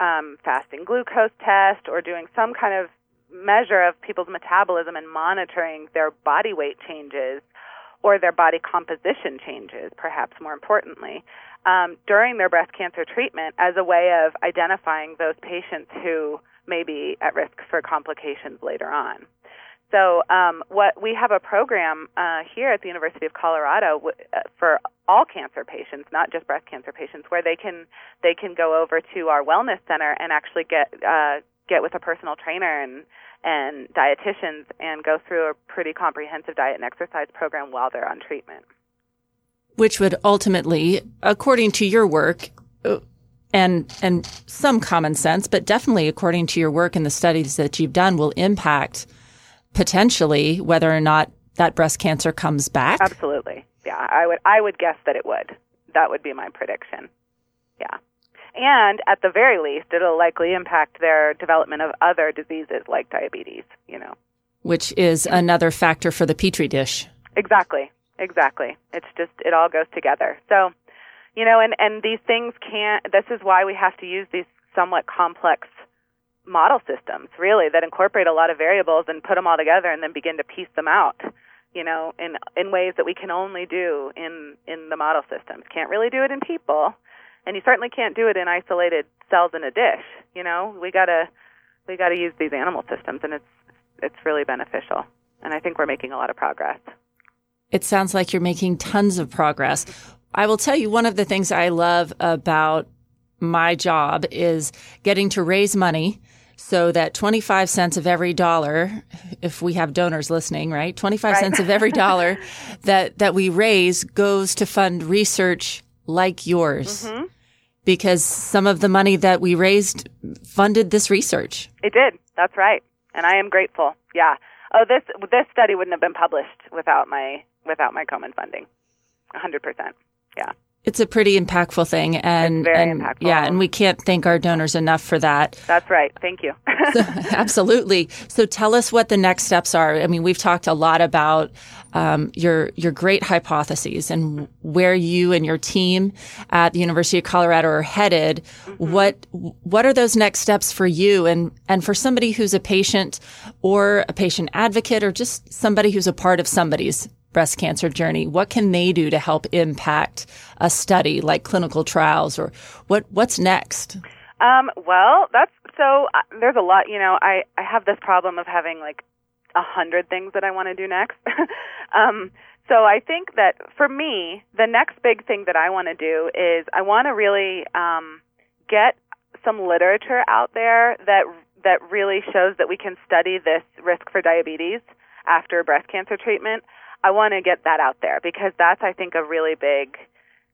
um, 0.00 0.36
fasting 0.44 0.84
glucose 0.84 1.30
test 1.44 1.88
or 1.88 2.00
doing 2.00 2.26
some 2.34 2.52
kind 2.54 2.74
of 2.74 2.90
measure 3.32 3.82
of 3.82 4.00
people's 4.00 4.28
metabolism 4.30 4.96
and 4.96 5.10
monitoring 5.12 5.88
their 5.94 6.10
body 6.10 6.52
weight 6.52 6.76
changes 6.86 7.42
or 8.02 8.18
their 8.18 8.32
body 8.32 8.58
composition 8.58 9.38
changes, 9.44 9.90
perhaps 9.96 10.36
more 10.40 10.52
importantly, 10.52 11.24
um, 11.66 11.96
during 12.06 12.38
their 12.38 12.48
breast 12.48 12.72
cancer 12.72 13.04
treatment 13.04 13.54
as 13.58 13.74
a 13.76 13.84
way 13.84 14.24
of 14.24 14.32
identifying 14.42 15.16
those 15.18 15.34
patients 15.42 15.90
who 16.02 16.40
may 16.66 16.84
be 16.84 17.16
at 17.20 17.34
risk 17.34 17.58
for 17.68 17.82
complications 17.82 18.62
later 18.62 18.88
on. 18.88 19.26
So, 19.90 20.22
um, 20.28 20.62
what 20.68 21.00
we 21.00 21.16
have 21.18 21.30
a 21.30 21.40
program 21.40 22.08
uh, 22.16 22.40
here 22.54 22.70
at 22.70 22.82
the 22.82 22.88
University 22.88 23.24
of 23.24 23.32
Colorado 23.32 23.96
w- 23.96 24.12
uh, 24.36 24.40
for 24.58 24.80
all 25.08 25.24
cancer 25.24 25.64
patients, 25.64 26.08
not 26.12 26.30
just 26.30 26.46
breast 26.46 26.66
cancer 26.66 26.92
patients, 26.92 27.26
where 27.30 27.42
they 27.42 27.56
can 27.56 27.86
they 28.22 28.34
can 28.34 28.54
go 28.54 28.80
over 28.80 29.00
to 29.14 29.28
our 29.28 29.42
wellness 29.42 29.78
center 29.88 30.14
and 30.20 30.30
actually 30.30 30.64
get 30.64 30.92
uh, 31.06 31.40
get 31.68 31.80
with 31.80 31.94
a 31.94 31.98
personal 31.98 32.36
trainer 32.36 32.82
and 32.82 33.04
and 33.44 33.88
dietitians 33.94 34.64
and 34.78 35.02
go 35.04 35.18
through 35.26 35.50
a 35.50 35.54
pretty 35.68 35.94
comprehensive 35.94 36.56
diet 36.56 36.74
and 36.74 36.84
exercise 36.84 37.28
program 37.32 37.70
while 37.70 37.88
they're 37.90 38.08
on 38.08 38.20
treatment. 38.20 38.64
Which 39.76 40.00
would 40.00 40.16
ultimately, 40.24 41.00
according 41.22 41.70
to 41.72 41.86
your 41.86 42.06
work, 42.06 42.50
uh, 42.84 42.98
and 43.54 43.90
and 44.02 44.26
some 44.46 44.80
common 44.80 45.14
sense, 45.14 45.46
but 45.46 45.64
definitely 45.64 46.08
according 46.08 46.46
to 46.48 46.60
your 46.60 46.70
work 46.70 46.94
and 46.94 47.06
the 47.06 47.10
studies 47.10 47.56
that 47.56 47.78
you've 47.78 47.94
done, 47.94 48.18
will 48.18 48.32
impact 48.32 49.06
potentially 49.78 50.60
whether 50.60 50.92
or 50.92 51.00
not 51.00 51.30
that 51.54 51.76
breast 51.76 52.00
cancer 52.00 52.32
comes 52.32 52.68
back. 52.68 52.98
Absolutely, 53.00 53.64
yeah. 53.86 54.08
I 54.10 54.26
would 54.26 54.38
I 54.44 54.60
would 54.60 54.76
guess 54.76 54.96
that 55.06 55.14
it 55.14 55.24
would. 55.24 55.56
That 55.94 56.10
would 56.10 56.20
be 56.20 56.32
my 56.32 56.48
prediction. 56.48 57.08
Yeah. 57.80 57.98
And 58.56 59.00
at 59.06 59.22
the 59.22 59.30
very 59.30 59.62
least, 59.62 59.86
it'll 59.94 60.18
likely 60.18 60.52
impact 60.52 60.98
their 61.00 61.34
development 61.34 61.82
of 61.82 61.92
other 62.02 62.32
diseases 62.32 62.82
like 62.88 63.08
diabetes, 63.10 63.62
you 63.86 64.00
know. 64.00 64.14
Which 64.62 64.92
is 64.96 65.26
another 65.26 65.70
factor 65.70 66.10
for 66.10 66.26
the 66.26 66.34
petri 66.34 66.66
dish. 66.66 67.06
Exactly. 67.36 67.92
Exactly. 68.18 68.76
It's 68.92 69.06
just 69.16 69.30
it 69.44 69.54
all 69.54 69.68
goes 69.68 69.86
together. 69.94 70.38
So, 70.48 70.70
you 71.36 71.44
know, 71.44 71.60
and 71.60 71.76
and 71.78 72.02
these 72.02 72.18
things 72.26 72.52
can't 72.68 73.04
this 73.12 73.26
is 73.30 73.38
why 73.44 73.64
we 73.64 73.74
have 73.74 73.96
to 73.98 74.06
use 74.06 74.26
these 74.32 74.46
somewhat 74.74 75.06
complex 75.06 75.68
model 76.48 76.80
systems, 76.86 77.28
really, 77.38 77.68
that 77.72 77.84
incorporate 77.84 78.26
a 78.26 78.32
lot 78.32 78.50
of 78.50 78.58
variables 78.58 79.04
and 79.08 79.22
put 79.22 79.34
them 79.36 79.46
all 79.46 79.56
together 79.56 79.90
and 79.90 80.02
then 80.02 80.12
begin 80.12 80.36
to 80.38 80.44
piece 80.44 80.68
them 80.76 80.88
out, 80.88 81.20
you 81.74 81.84
know, 81.84 82.12
in 82.18 82.36
in 82.56 82.70
ways 82.70 82.94
that 82.96 83.06
we 83.06 83.14
can 83.14 83.30
only 83.30 83.66
do 83.66 84.10
in 84.16 84.56
in 84.66 84.88
the 84.90 84.96
model 84.96 85.22
systems. 85.28 85.64
Can't 85.72 85.90
really 85.90 86.10
do 86.10 86.24
it 86.24 86.30
in 86.30 86.40
people, 86.40 86.94
and 87.46 87.54
you 87.54 87.62
certainly 87.64 87.90
can't 87.90 88.16
do 88.16 88.28
it 88.28 88.36
in 88.36 88.48
isolated 88.48 89.06
cells 89.30 89.52
in 89.54 89.62
a 89.62 89.70
dish. 89.70 90.04
You 90.34 90.42
know, 90.42 90.74
we 90.80 90.90
gotta 90.90 91.28
we 91.86 91.96
gotta 91.96 92.16
use 92.16 92.32
these 92.38 92.52
animal 92.52 92.84
systems, 92.88 93.20
and 93.22 93.34
it's 93.34 93.52
it's 94.02 94.16
really 94.24 94.44
beneficial. 94.44 95.04
And 95.42 95.54
I 95.54 95.60
think 95.60 95.78
we're 95.78 95.86
making 95.86 96.12
a 96.12 96.16
lot 96.16 96.30
of 96.30 96.36
progress. 96.36 96.80
It 97.70 97.84
sounds 97.84 98.14
like 98.14 98.32
you're 98.32 98.42
making 98.42 98.78
tons 98.78 99.18
of 99.18 99.30
progress. 99.30 99.84
I 100.34 100.46
will 100.46 100.56
tell 100.56 100.76
you 100.76 100.90
one 100.90 101.06
of 101.06 101.16
the 101.16 101.24
things 101.24 101.52
I 101.52 101.68
love 101.68 102.12
about 102.18 102.88
my 103.40 103.74
job 103.74 104.24
is 104.30 104.72
getting 105.02 105.28
to 105.30 105.42
raise 105.42 105.76
money 105.76 106.20
so 106.58 106.90
that 106.90 107.14
25 107.14 107.70
cents 107.70 107.96
of 107.96 108.06
every 108.06 108.34
dollar, 108.34 109.04
if 109.40 109.62
we 109.62 109.74
have 109.74 109.92
donors 109.92 110.28
listening, 110.28 110.72
right? 110.72 110.94
25 110.96 111.32
right. 111.32 111.40
cents 111.40 111.60
of 111.60 111.70
every 111.70 111.92
dollar 111.92 112.36
that, 112.82 113.18
that 113.18 113.32
we 113.32 113.48
raise 113.48 114.02
goes 114.02 114.56
to 114.56 114.66
fund 114.66 115.04
research 115.04 115.84
like 116.06 116.46
yours. 116.46 117.04
Mm-hmm. 117.04 117.24
Because 117.84 118.24
some 118.24 118.66
of 118.66 118.80
the 118.80 118.88
money 118.88 119.16
that 119.16 119.40
we 119.40 119.54
raised 119.54 120.08
funded 120.44 120.90
this 120.90 121.10
research. 121.10 121.70
It 121.82 121.94
did. 121.94 122.18
That's 122.36 122.56
right. 122.56 122.82
And 123.14 123.24
I 123.24 123.36
am 123.36 123.48
grateful. 123.48 123.94
Yeah. 124.14 124.34
Oh, 124.74 124.84
this 124.86 125.02
this 125.30 125.46
study 125.50 125.74
wouldn't 125.74 125.94
have 125.94 126.00
been 126.00 126.12
published 126.12 126.60
without 126.70 127.08
my 127.08 127.42
without 127.64 127.94
my 127.94 128.04
Komen 128.04 128.34
funding. 128.34 128.66
100%. 129.34 129.92
Yeah 130.36 130.52
it's 130.84 131.00
a 131.00 131.06
pretty 131.06 131.38
impactful 131.38 131.86
thing 131.88 132.16
and, 132.16 132.66
and 132.66 133.02
impactful. 133.02 133.16
yeah 133.20 133.44
and 133.44 133.58
we 133.58 133.68
can't 133.68 134.00
thank 134.02 134.24
our 134.26 134.38
donors 134.38 134.74
enough 134.74 135.02
for 135.02 135.18
that. 135.18 135.60
That's 135.66 135.88
right. 135.90 136.12
Thank 136.20 136.42
you. 136.42 136.52
So, 136.94 137.00
absolutely. 137.32 138.08
So 138.28 138.46
tell 138.46 138.74
us 138.74 138.90
what 138.92 139.08
the 139.10 139.16
next 139.16 139.42
steps 139.44 139.74
are. 139.74 139.96
I 139.96 140.06
mean 140.06 140.22
we've 140.22 140.38
talked 140.38 140.66
a 140.66 140.72
lot 140.72 141.00
about 141.00 141.50
um, 141.92 142.30
your 142.34 142.70
your 142.76 142.92
great 142.92 143.22
hypotheses 143.22 144.10
and 144.10 144.48
where 144.62 144.94
you 144.94 145.32
and 145.32 145.44
your 145.44 145.58
team 145.58 146.12
at 146.50 146.72
the 146.72 146.78
university 146.78 147.18
of 147.18 147.24
colorado 147.24 147.68
are 147.68 147.82
headed. 147.82 148.42
Mm-hmm. 148.64 148.92
what 148.92 149.26
what 149.32 149.84
are 149.86 149.92
those 149.92 150.16
next 150.16 150.40
steps 150.40 150.72
for 150.72 150.86
you 150.86 151.26
and 151.26 151.50
and 151.68 151.84
for 151.84 151.94
somebody 151.94 152.30
who's 152.30 152.54
a 152.54 152.60
patient 152.60 153.20
or 153.60 154.04
a 154.08 154.12
patient 154.12 154.48
advocate 154.54 155.02
or 155.02 155.12
just 155.12 155.52
somebody 155.52 155.90
who's 155.90 156.06
a 156.06 156.12
part 156.12 156.40
of 156.40 156.46
somebody's 156.46 157.08
breast 157.32 157.58
cancer 157.58 157.88
journey? 157.88 158.26
What 158.26 158.50
can 158.50 158.72
they 158.72 158.92
do 158.92 159.10
to 159.10 159.18
help 159.18 159.46
impact 159.52 160.26
a 160.58 160.70
study 160.70 161.20
like 161.20 161.44
clinical 161.44 161.84
trials 161.84 162.38
or 162.38 162.52
what, 162.86 163.04
what's 163.10 163.38
next? 163.38 163.98
Um, 164.40 164.70
well, 164.86 165.26
that's 165.32 165.52
so 165.76 166.08
uh, 166.14 166.20
there's 166.40 166.56
a 166.56 166.62
lot, 166.62 166.88
you 166.88 166.98
know, 166.98 167.18
I, 167.22 167.44
I 167.56 167.62
have 167.62 167.84
this 167.84 167.98
problem 168.00 168.38
of 168.38 168.46
having 168.46 168.80
like 168.80 169.04
a 169.54 169.62
hundred 169.62 170.08
things 170.08 170.32
that 170.34 170.44
I 170.44 170.50
want 170.50 170.68
to 170.68 170.74
do 170.74 170.86
next. 170.86 171.16
um, 171.96 172.30
so 172.68 172.84
I 172.84 173.00
think 173.00 173.34
that 173.36 173.54
for 173.76 173.88
me, 173.88 174.44
the 174.56 174.66
next 174.66 175.00
big 175.02 175.26
thing 175.26 175.44
that 175.46 175.56
I 175.56 175.70
want 175.70 175.88
to 175.88 175.94
do 175.94 176.30
is 176.34 176.66
I 176.72 176.82
want 176.82 177.06
to 177.06 177.14
really 177.14 177.64
um, 177.74 178.20
get 178.68 178.96
some 179.44 179.66
literature 179.66 180.22
out 180.28 180.50
there 180.54 180.96
that 181.06 181.24
that 181.64 181.80
really 181.90 182.20
shows 182.32 182.54
that 182.58 182.68
we 182.68 182.76
can 182.76 182.96
study 183.04 183.38
this 183.38 183.62
risk 183.82 184.10
for 184.12 184.22
diabetes 184.22 184.80
after 185.26 185.64
breast 185.64 185.88
cancer 185.88 186.16
treatment. 186.16 186.62
I 187.04 187.10
want 187.10 187.32
to 187.32 187.40
get 187.40 187.64
that 187.64 187.80
out 187.80 187.96
there 188.02 188.20
because 188.22 188.52
that's, 188.58 188.82
I 188.82 188.92
think, 188.92 189.14
a 189.14 189.22
really 189.22 189.54
big, 189.54 189.96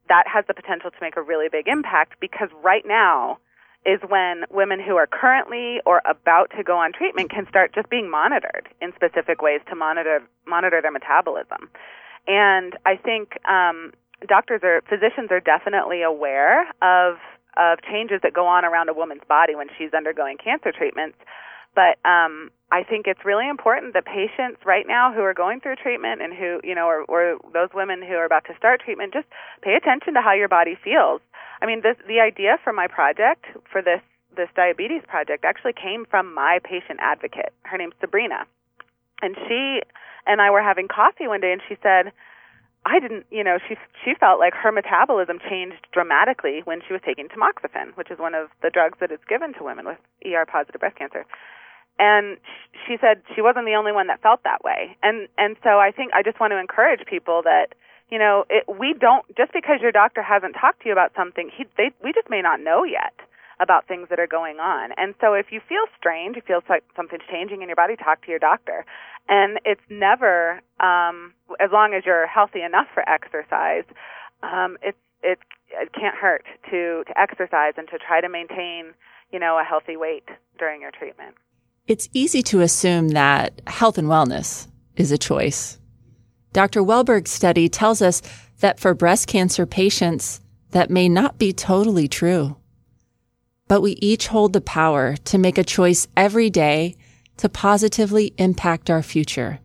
that 0.08 0.24
has 0.26 0.44
the 0.46 0.54
potential 0.54 0.90
to 0.90 0.96
make 1.00 1.16
a 1.16 1.22
really 1.22 1.48
big 1.50 1.66
impact 1.68 2.20
because 2.20 2.48
right 2.62 2.84
now 2.86 3.38
is 3.86 4.00
when 4.08 4.44
women 4.50 4.80
who 4.80 4.96
are 4.96 5.06
currently 5.06 5.80
or 5.84 6.00
about 6.08 6.50
to 6.56 6.62
go 6.62 6.76
on 6.78 6.92
treatment 6.92 7.30
can 7.30 7.46
start 7.48 7.74
just 7.74 7.88
being 7.90 8.10
monitored 8.10 8.68
in 8.80 8.92
specific 8.94 9.42
ways 9.42 9.60
to 9.68 9.76
monitor, 9.76 10.20
monitor 10.46 10.80
their 10.80 10.92
metabolism. 10.92 11.68
And 12.26 12.76
I 12.86 12.96
think, 12.96 13.38
um, 13.46 13.92
doctors 14.26 14.60
or 14.62 14.82
physicians 14.88 15.30
are 15.30 15.40
definitely 15.40 16.02
aware 16.02 16.68
of 16.80 17.16
of 17.56 17.78
changes 17.88 18.18
that 18.22 18.34
go 18.34 18.46
on 18.46 18.64
around 18.64 18.88
a 18.88 18.94
woman's 18.94 19.22
body 19.28 19.54
when 19.54 19.68
she's 19.78 19.94
undergoing 19.94 20.36
cancer 20.42 20.72
treatments. 20.72 21.16
But 21.74 21.98
um, 22.08 22.50
I 22.70 22.82
think 22.82 23.06
it's 23.06 23.24
really 23.24 23.48
important 23.48 23.94
that 23.94 24.04
patients 24.04 24.62
right 24.64 24.86
now 24.86 25.12
who 25.12 25.20
are 25.20 25.34
going 25.34 25.60
through 25.60 25.76
treatment 25.76 26.22
and 26.22 26.32
who, 26.32 26.60
you 26.62 26.74
know, 26.74 26.86
or, 26.86 27.04
or 27.04 27.38
those 27.52 27.70
women 27.74 28.02
who 28.02 28.14
are 28.14 28.24
about 28.24 28.44
to 28.46 28.54
start 28.56 28.80
treatment, 28.80 29.12
just 29.12 29.26
pay 29.62 29.74
attention 29.74 30.14
to 30.14 30.20
how 30.20 30.32
your 30.32 30.48
body 30.48 30.76
feels. 30.82 31.20
I 31.62 31.66
mean, 31.66 31.82
this, 31.82 31.96
the 32.06 32.20
idea 32.20 32.58
for 32.62 32.72
my 32.72 32.86
project, 32.86 33.46
for 33.70 33.82
this, 33.82 34.00
this 34.36 34.48
diabetes 34.56 35.02
project, 35.06 35.44
actually 35.44 35.74
came 35.74 36.04
from 36.06 36.34
my 36.34 36.58
patient 36.62 36.98
advocate. 37.00 37.52
Her 37.62 37.78
name's 37.78 37.94
Sabrina. 38.00 38.46
And 39.22 39.36
she 39.46 39.80
and 40.26 40.40
I 40.40 40.50
were 40.50 40.62
having 40.62 40.88
coffee 40.88 41.28
one 41.28 41.40
day, 41.40 41.52
and 41.52 41.62
she 41.68 41.76
said, 41.82 42.12
I 42.86 43.00
didn't, 43.00 43.24
you 43.30 43.44
know, 43.44 43.58
she 43.66 43.76
she 44.04 44.12
felt 44.18 44.38
like 44.38 44.52
her 44.52 44.70
metabolism 44.70 45.38
changed 45.48 45.86
dramatically 45.92 46.60
when 46.64 46.82
she 46.86 46.92
was 46.92 47.00
taking 47.04 47.28
tamoxifen, 47.28 47.96
which 47.96 48.10
is 48.10 48.18
one 48.18 48.34
of 48.34 48.48
the 48.62 48.68
drugs 48.68 48.98
that 49.00 49.10
is 49.10 49.20
given 49.26 49.54
to 49.54 49.64
women 49.64 49.86
with 49.86 49.96
ER 50.26 50.44
positive 50.44 50.80
breast 50.80 50.96
cancer 50.96 51.24
and 51.98 52.38
she 52.86 52.96
said 53.00 53.22
she 53.34 53.42
wasn't 53.42 53.66
the 53.66 53.74
only 53.74 53.92
one 53.92 54.08
that 54.08 54.20
felt 54.22 54.42
that 54.44 54.64
way. 54.64 54.96
And 55.02 55.28
and 55.38 55.56
so 55.62 55.78
i 55.78 55.90
think 55.90 56.12
i 56.14 56.22
just 56.22 56.40
want 56.40 56.52
to 56.52 56.58
encourage 56.58 57.06
people 57.06 57.42
that 57.44 57.74
you 58.10 58.18
know 58.18 58.44
it, 58.50 58.64
we 58.68 58.94
don't 58.94 59.24
just 59.36 59.52
because 59.52 59.80
your 59.80 59.92
doctor 59.92 60.22
hasn't 60.22 60.56
talked 60.60 60.82
to 60.82 60.86
you 60.86 60.92
about 60.92 61.12
something 61.16 61.50
he 61.54 61.64
they 61.76 61.92
we 62.02 62.12
just 62.12 62.28
may 62.30 62.42
not 62.42 62.60
know 62.60 62.84
yet 62.84 63.14
about 63.60 63.86
things 63.86 64.08
that 64.10 64.18
are 64.18 64.26
going 64.26 64.58
on. 64.58 64.90
And 64.96 65.14
so 65.20 65.32
if 65.34 65.46
you 65.52 65.60
feel 65.68 65.86
strange 65.96 66.36
you 66.36 66.42
feel 66.42 66.60
like 66.68 66.84
something's 66.96 67.22
changing 67.30 67.62
in 67.62 67.68
your 67.68 67.76
body 67.76 67.96
talk 67.96 68.22
to 68.24 68.30
your 68.30 68.40
doctor. 68.40 68.84
And 69.28 69.58
it's 69.64 69.84
never 69.88 70.60
um 70.80 71.32
as 71.60 71.70
long 71.72 71.94
as 71.94 72.04
you're 72.04 72.26
healthy 72.26 72.62
enough 72.62 72.88
for 72.92 73.08
exercise 73.08 73.84
um 74.42 74.76
it's 74.82 74.98
it 75.22 75.38
it 75.70 75.92
can't 75.92 76.14
hurt 76.14 76.44
to 76.70 77.04
to 77.06 77.18
exercise 77.18 77.74
and 77.76 77.88
to 77.88 77.98
try 77.98 78.20
to 78.20 78.28
maintain 78.28 78.92
you 79.32 79.38
know 79.38 79.58
a 79.58 79.64
healthy 79.64 79.96
weight 79.96 80.28
during 80.58 80.80
your 80.82 80.90
treatment 80.90 81.34
it's 81.86 82.08
easy 82.12 82.42
to 82.42 82.60
assume 82.60 83.08
that 83.08 83.60
health 83.66 83.98
and 83.98 84.08
wellness 84.08 84.68
is 84.96 85.12
a 85.12 85.18
choice. 85.18 85.78
Dr. 86.52 86.82
Wellberg's 86.82 87.30
study 87.30 87.68
tells 87.68 88.00
us 88.00 88.22
that 88.60 88.80
for 88.80 88.94
breast 88.94 89.26
cancer 89.26 89.66
patients, 89.66 90.40
that 90.70 90.90
may 90.90 91.08
not 91.08 91.38
be 91.38 91.52
totally 91.52 92.08
true. 92.08 92.56
But 93.68 93.82
we 93.82 93.92
each 93.92 94.28
hold 94.28 94.52
the 94.52 94.60
power 94.60 95.16
to 95.16 95.38
make 95.38 95.58
a 95.58 95.64
choice 95.64 96.08
every 96.16 96.48
day 96.48 96.96
to 97.36 97.48
positively 97.48 98.32
impact 98.38 98.88
our 98.88 99.02
future. 99.02 99.60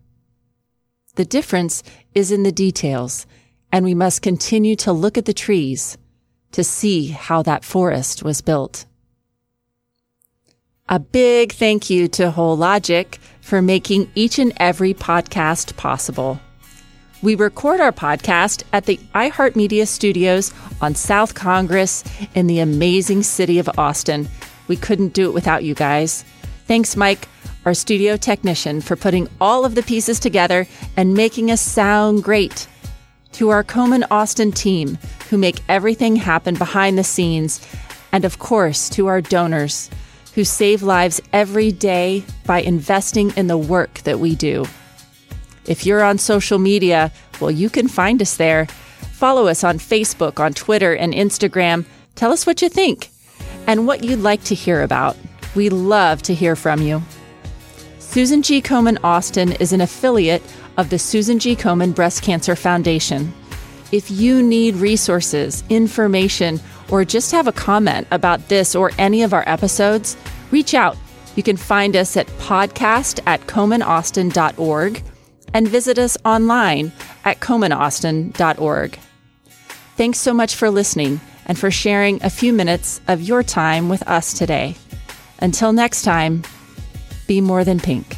The 1.16 1.26
difference 1.26 1.84
is 2.14 2.32
in 2.32 2.44
the 2.44 2.52
details, 2.52 3.28
and 3.72 3.86
we 3.86 3.94
must 3.94 4.22
continue 4.22 4.76
to 4.78 4.92
look 4.92 5.18
at 5.18 5.26
the 5.26 5.34
trees 5.34 5.98
to 6.52 6.64
see 6.64 7.08
how 7.08 7.44
that 7.44 7.64
forest 7.64 8.24
was 8.24 8.42
built. 8.42 8.86
A 10.92 10.98
big 10.98 11.52
thank 11.52 11.92
you 11.92 12.08
to 12.08 12.32
Hologic 12.32 13.20
for 13.42 13.62
making 13.62 14.10
each 14.16 14.40
and 14.40 14.52
every 14.58 14.96
podcast 14.96 15.78
possible. 15.78 16.40
We 17.22 17.36
record 17.36 17.80
our 17.80 17.92
podcast 17.92 18.64
at 18.74 18.88
the 18.88 18.98
iHeartMedia 19.14 19.88
studios 19.88 20.52
on 20.82 20.96
South 20.96 21.36
Congress 21.36 22.04
in 22.34 22.48
the 22.48 22.58
amazing 22.58 23.22
city 23.22 23.60
of 23.60 23.70
Austin. 23.78 24.28
We 24.68 24.78
couldn't 24.78 25.14
do 25.14 25.30
it 25.30 25.34
without 25.36 25.64
you 25.64 25.76
guys. 25.76 26.26
Thanks, 26.66 26.96
Mike, 26.96 27.28
our 27.66 27.76
studio 27.76 28.18
technician, 28.18 28.82
for 28.82 28.96
putting 28.96 29.30
all 29.40 29.66
of 29.66 29.76
the 29.76 29.84
pieces 29.84 30.20
together 30.20 30.66
and 30.98 31.14
making 31.14 31.52
us 31.52 31.62
sound 31.62 32.24
great. 32.24 32.68
To 33.34 33.50
our 33.50 33.64
Komen 33.64 34.08
Austin 34.10 34.52
team, 34.52 34.98
who 35.30 35.38
make 35.38 35.62
everything 35.70 36.16
happen 36.16 36.56
behind 36.56 36.98
the 36.98 37.04
scenes, 37.04 37.64
and 38.12 38.26
of 38.26 38.40
course, 38.40 38.90
to 38.90 39.06
our 39.06 39.22
donors 39.22 39.92
who 40.40 40.46
save 40.46 40.82
lives 40.82 41.20
every 41.34 41.70
day 41.70 42.24
by 42.46 42.62
investing 42.62 43.30
in 43.32 43.48
the 43.48 43.58
work 43.58 43.96
that 44.04 44.22
we 44.22 44.36
do. 44.36 44.66
If 45.66 45.86
you're 45.86 46.02
on 46.02 46.18
social 46.18 46.60
media, 46.60 47.12
well, 47.42 47.52
you 47.52 47.70
can 47.70 47.90
find 47.90 48.22
us 48.22 48.38
there. 48.38 48.66
Follow 49.12 49.48
us 49.48 49.66
on 49.66 49.80
Facebook, 49.80 50.40
on 50.40 50.54
Twitter, 50.54 50.94
and 50.96 51.14
Instagram. 51.14 51.84
Tell 52.16 52.32
us 52.32 52.46
what 52.46 52.62
you 52.62 52.70
think 52.70 53.10
and 53.68 53.86
what 53.86 54.02
you'd 54.02 54.22
like 54.22 54.42
to 54.46 54.56
hear 54.56 54.82
about. 54.82 55.18
We 55.56 55.68
love 55.68 56.22
to 56.22 56.34
hear 56.34 56.56
from 56.56 56.82
you. 56.84 57.04
Susan 58.00 58.42
G. 58.42 58.62
Komen 58.62 58.98
Austin 59.04 59.52
is 59.60 59.74
an 59.74 59.82
affiliate 59.82 60.42
of 60.78 60.90
the 60.90 61.00
Susan 61.00 61.38
G. 61.38 61.54
Komen 61.54 61.94
Breast 61.94 62.24
Cancer 62.24 62.56
Foundation. 62.56 63.34
If 63.92 64.10
you 64.10 64.42
need 64.42 64.76
resources, 64.76 65.66
information, 65.68 66.62
or 66.90 67.06
just 67.06 67.32
have 67.32 67.48
a 67.48 67.52
comment 67.52 68.08
about 68.10 68.48
this 68.48 68.74
or 68.74 68.92
any 68.98 69.22
of 69.22 69.34
our 69.34 69.44
episodes, 69.48 70.16
reach 70.52 70.74
out. 70.74 70.98
You 71.36 71.44
can 71.44 71.58
find 71.58 71.96
us 71.96 72.18
at 72.18 72.28
podcast 72.40 73.20
at 73.26 73.42
komenaustin.org 73.42 75.04
and 75.54 75.68
visit 75.68 75.98
us 75.98 76.18
online 76.26 76.92
at 77.26 77.40
komenaustin.org. 77.40 79.00
Thanks 79.96 80.20
so 80.20 80.34
much 80.34 80.56
for 80.56 80.70
listening 80.70 81.20
and 81.46 81.58
for 81.58 81.72
sharing 81.72 82.24
a 82.24 82.30
few 82.30 82.54
minutes 82.54 83.02
of 83.08 83.22
your 83.22 83.44
time 83.44 83.90
with 83.90 84.08
us 84.08 84.34
today. 84.34 84.76
Until 85.40 85.74
next 85.74 86.04
time, 86.04 86.44
be 87.28 87.42
more 87.42 87.64
than 87.64 87.80
pink. 87.80 88.18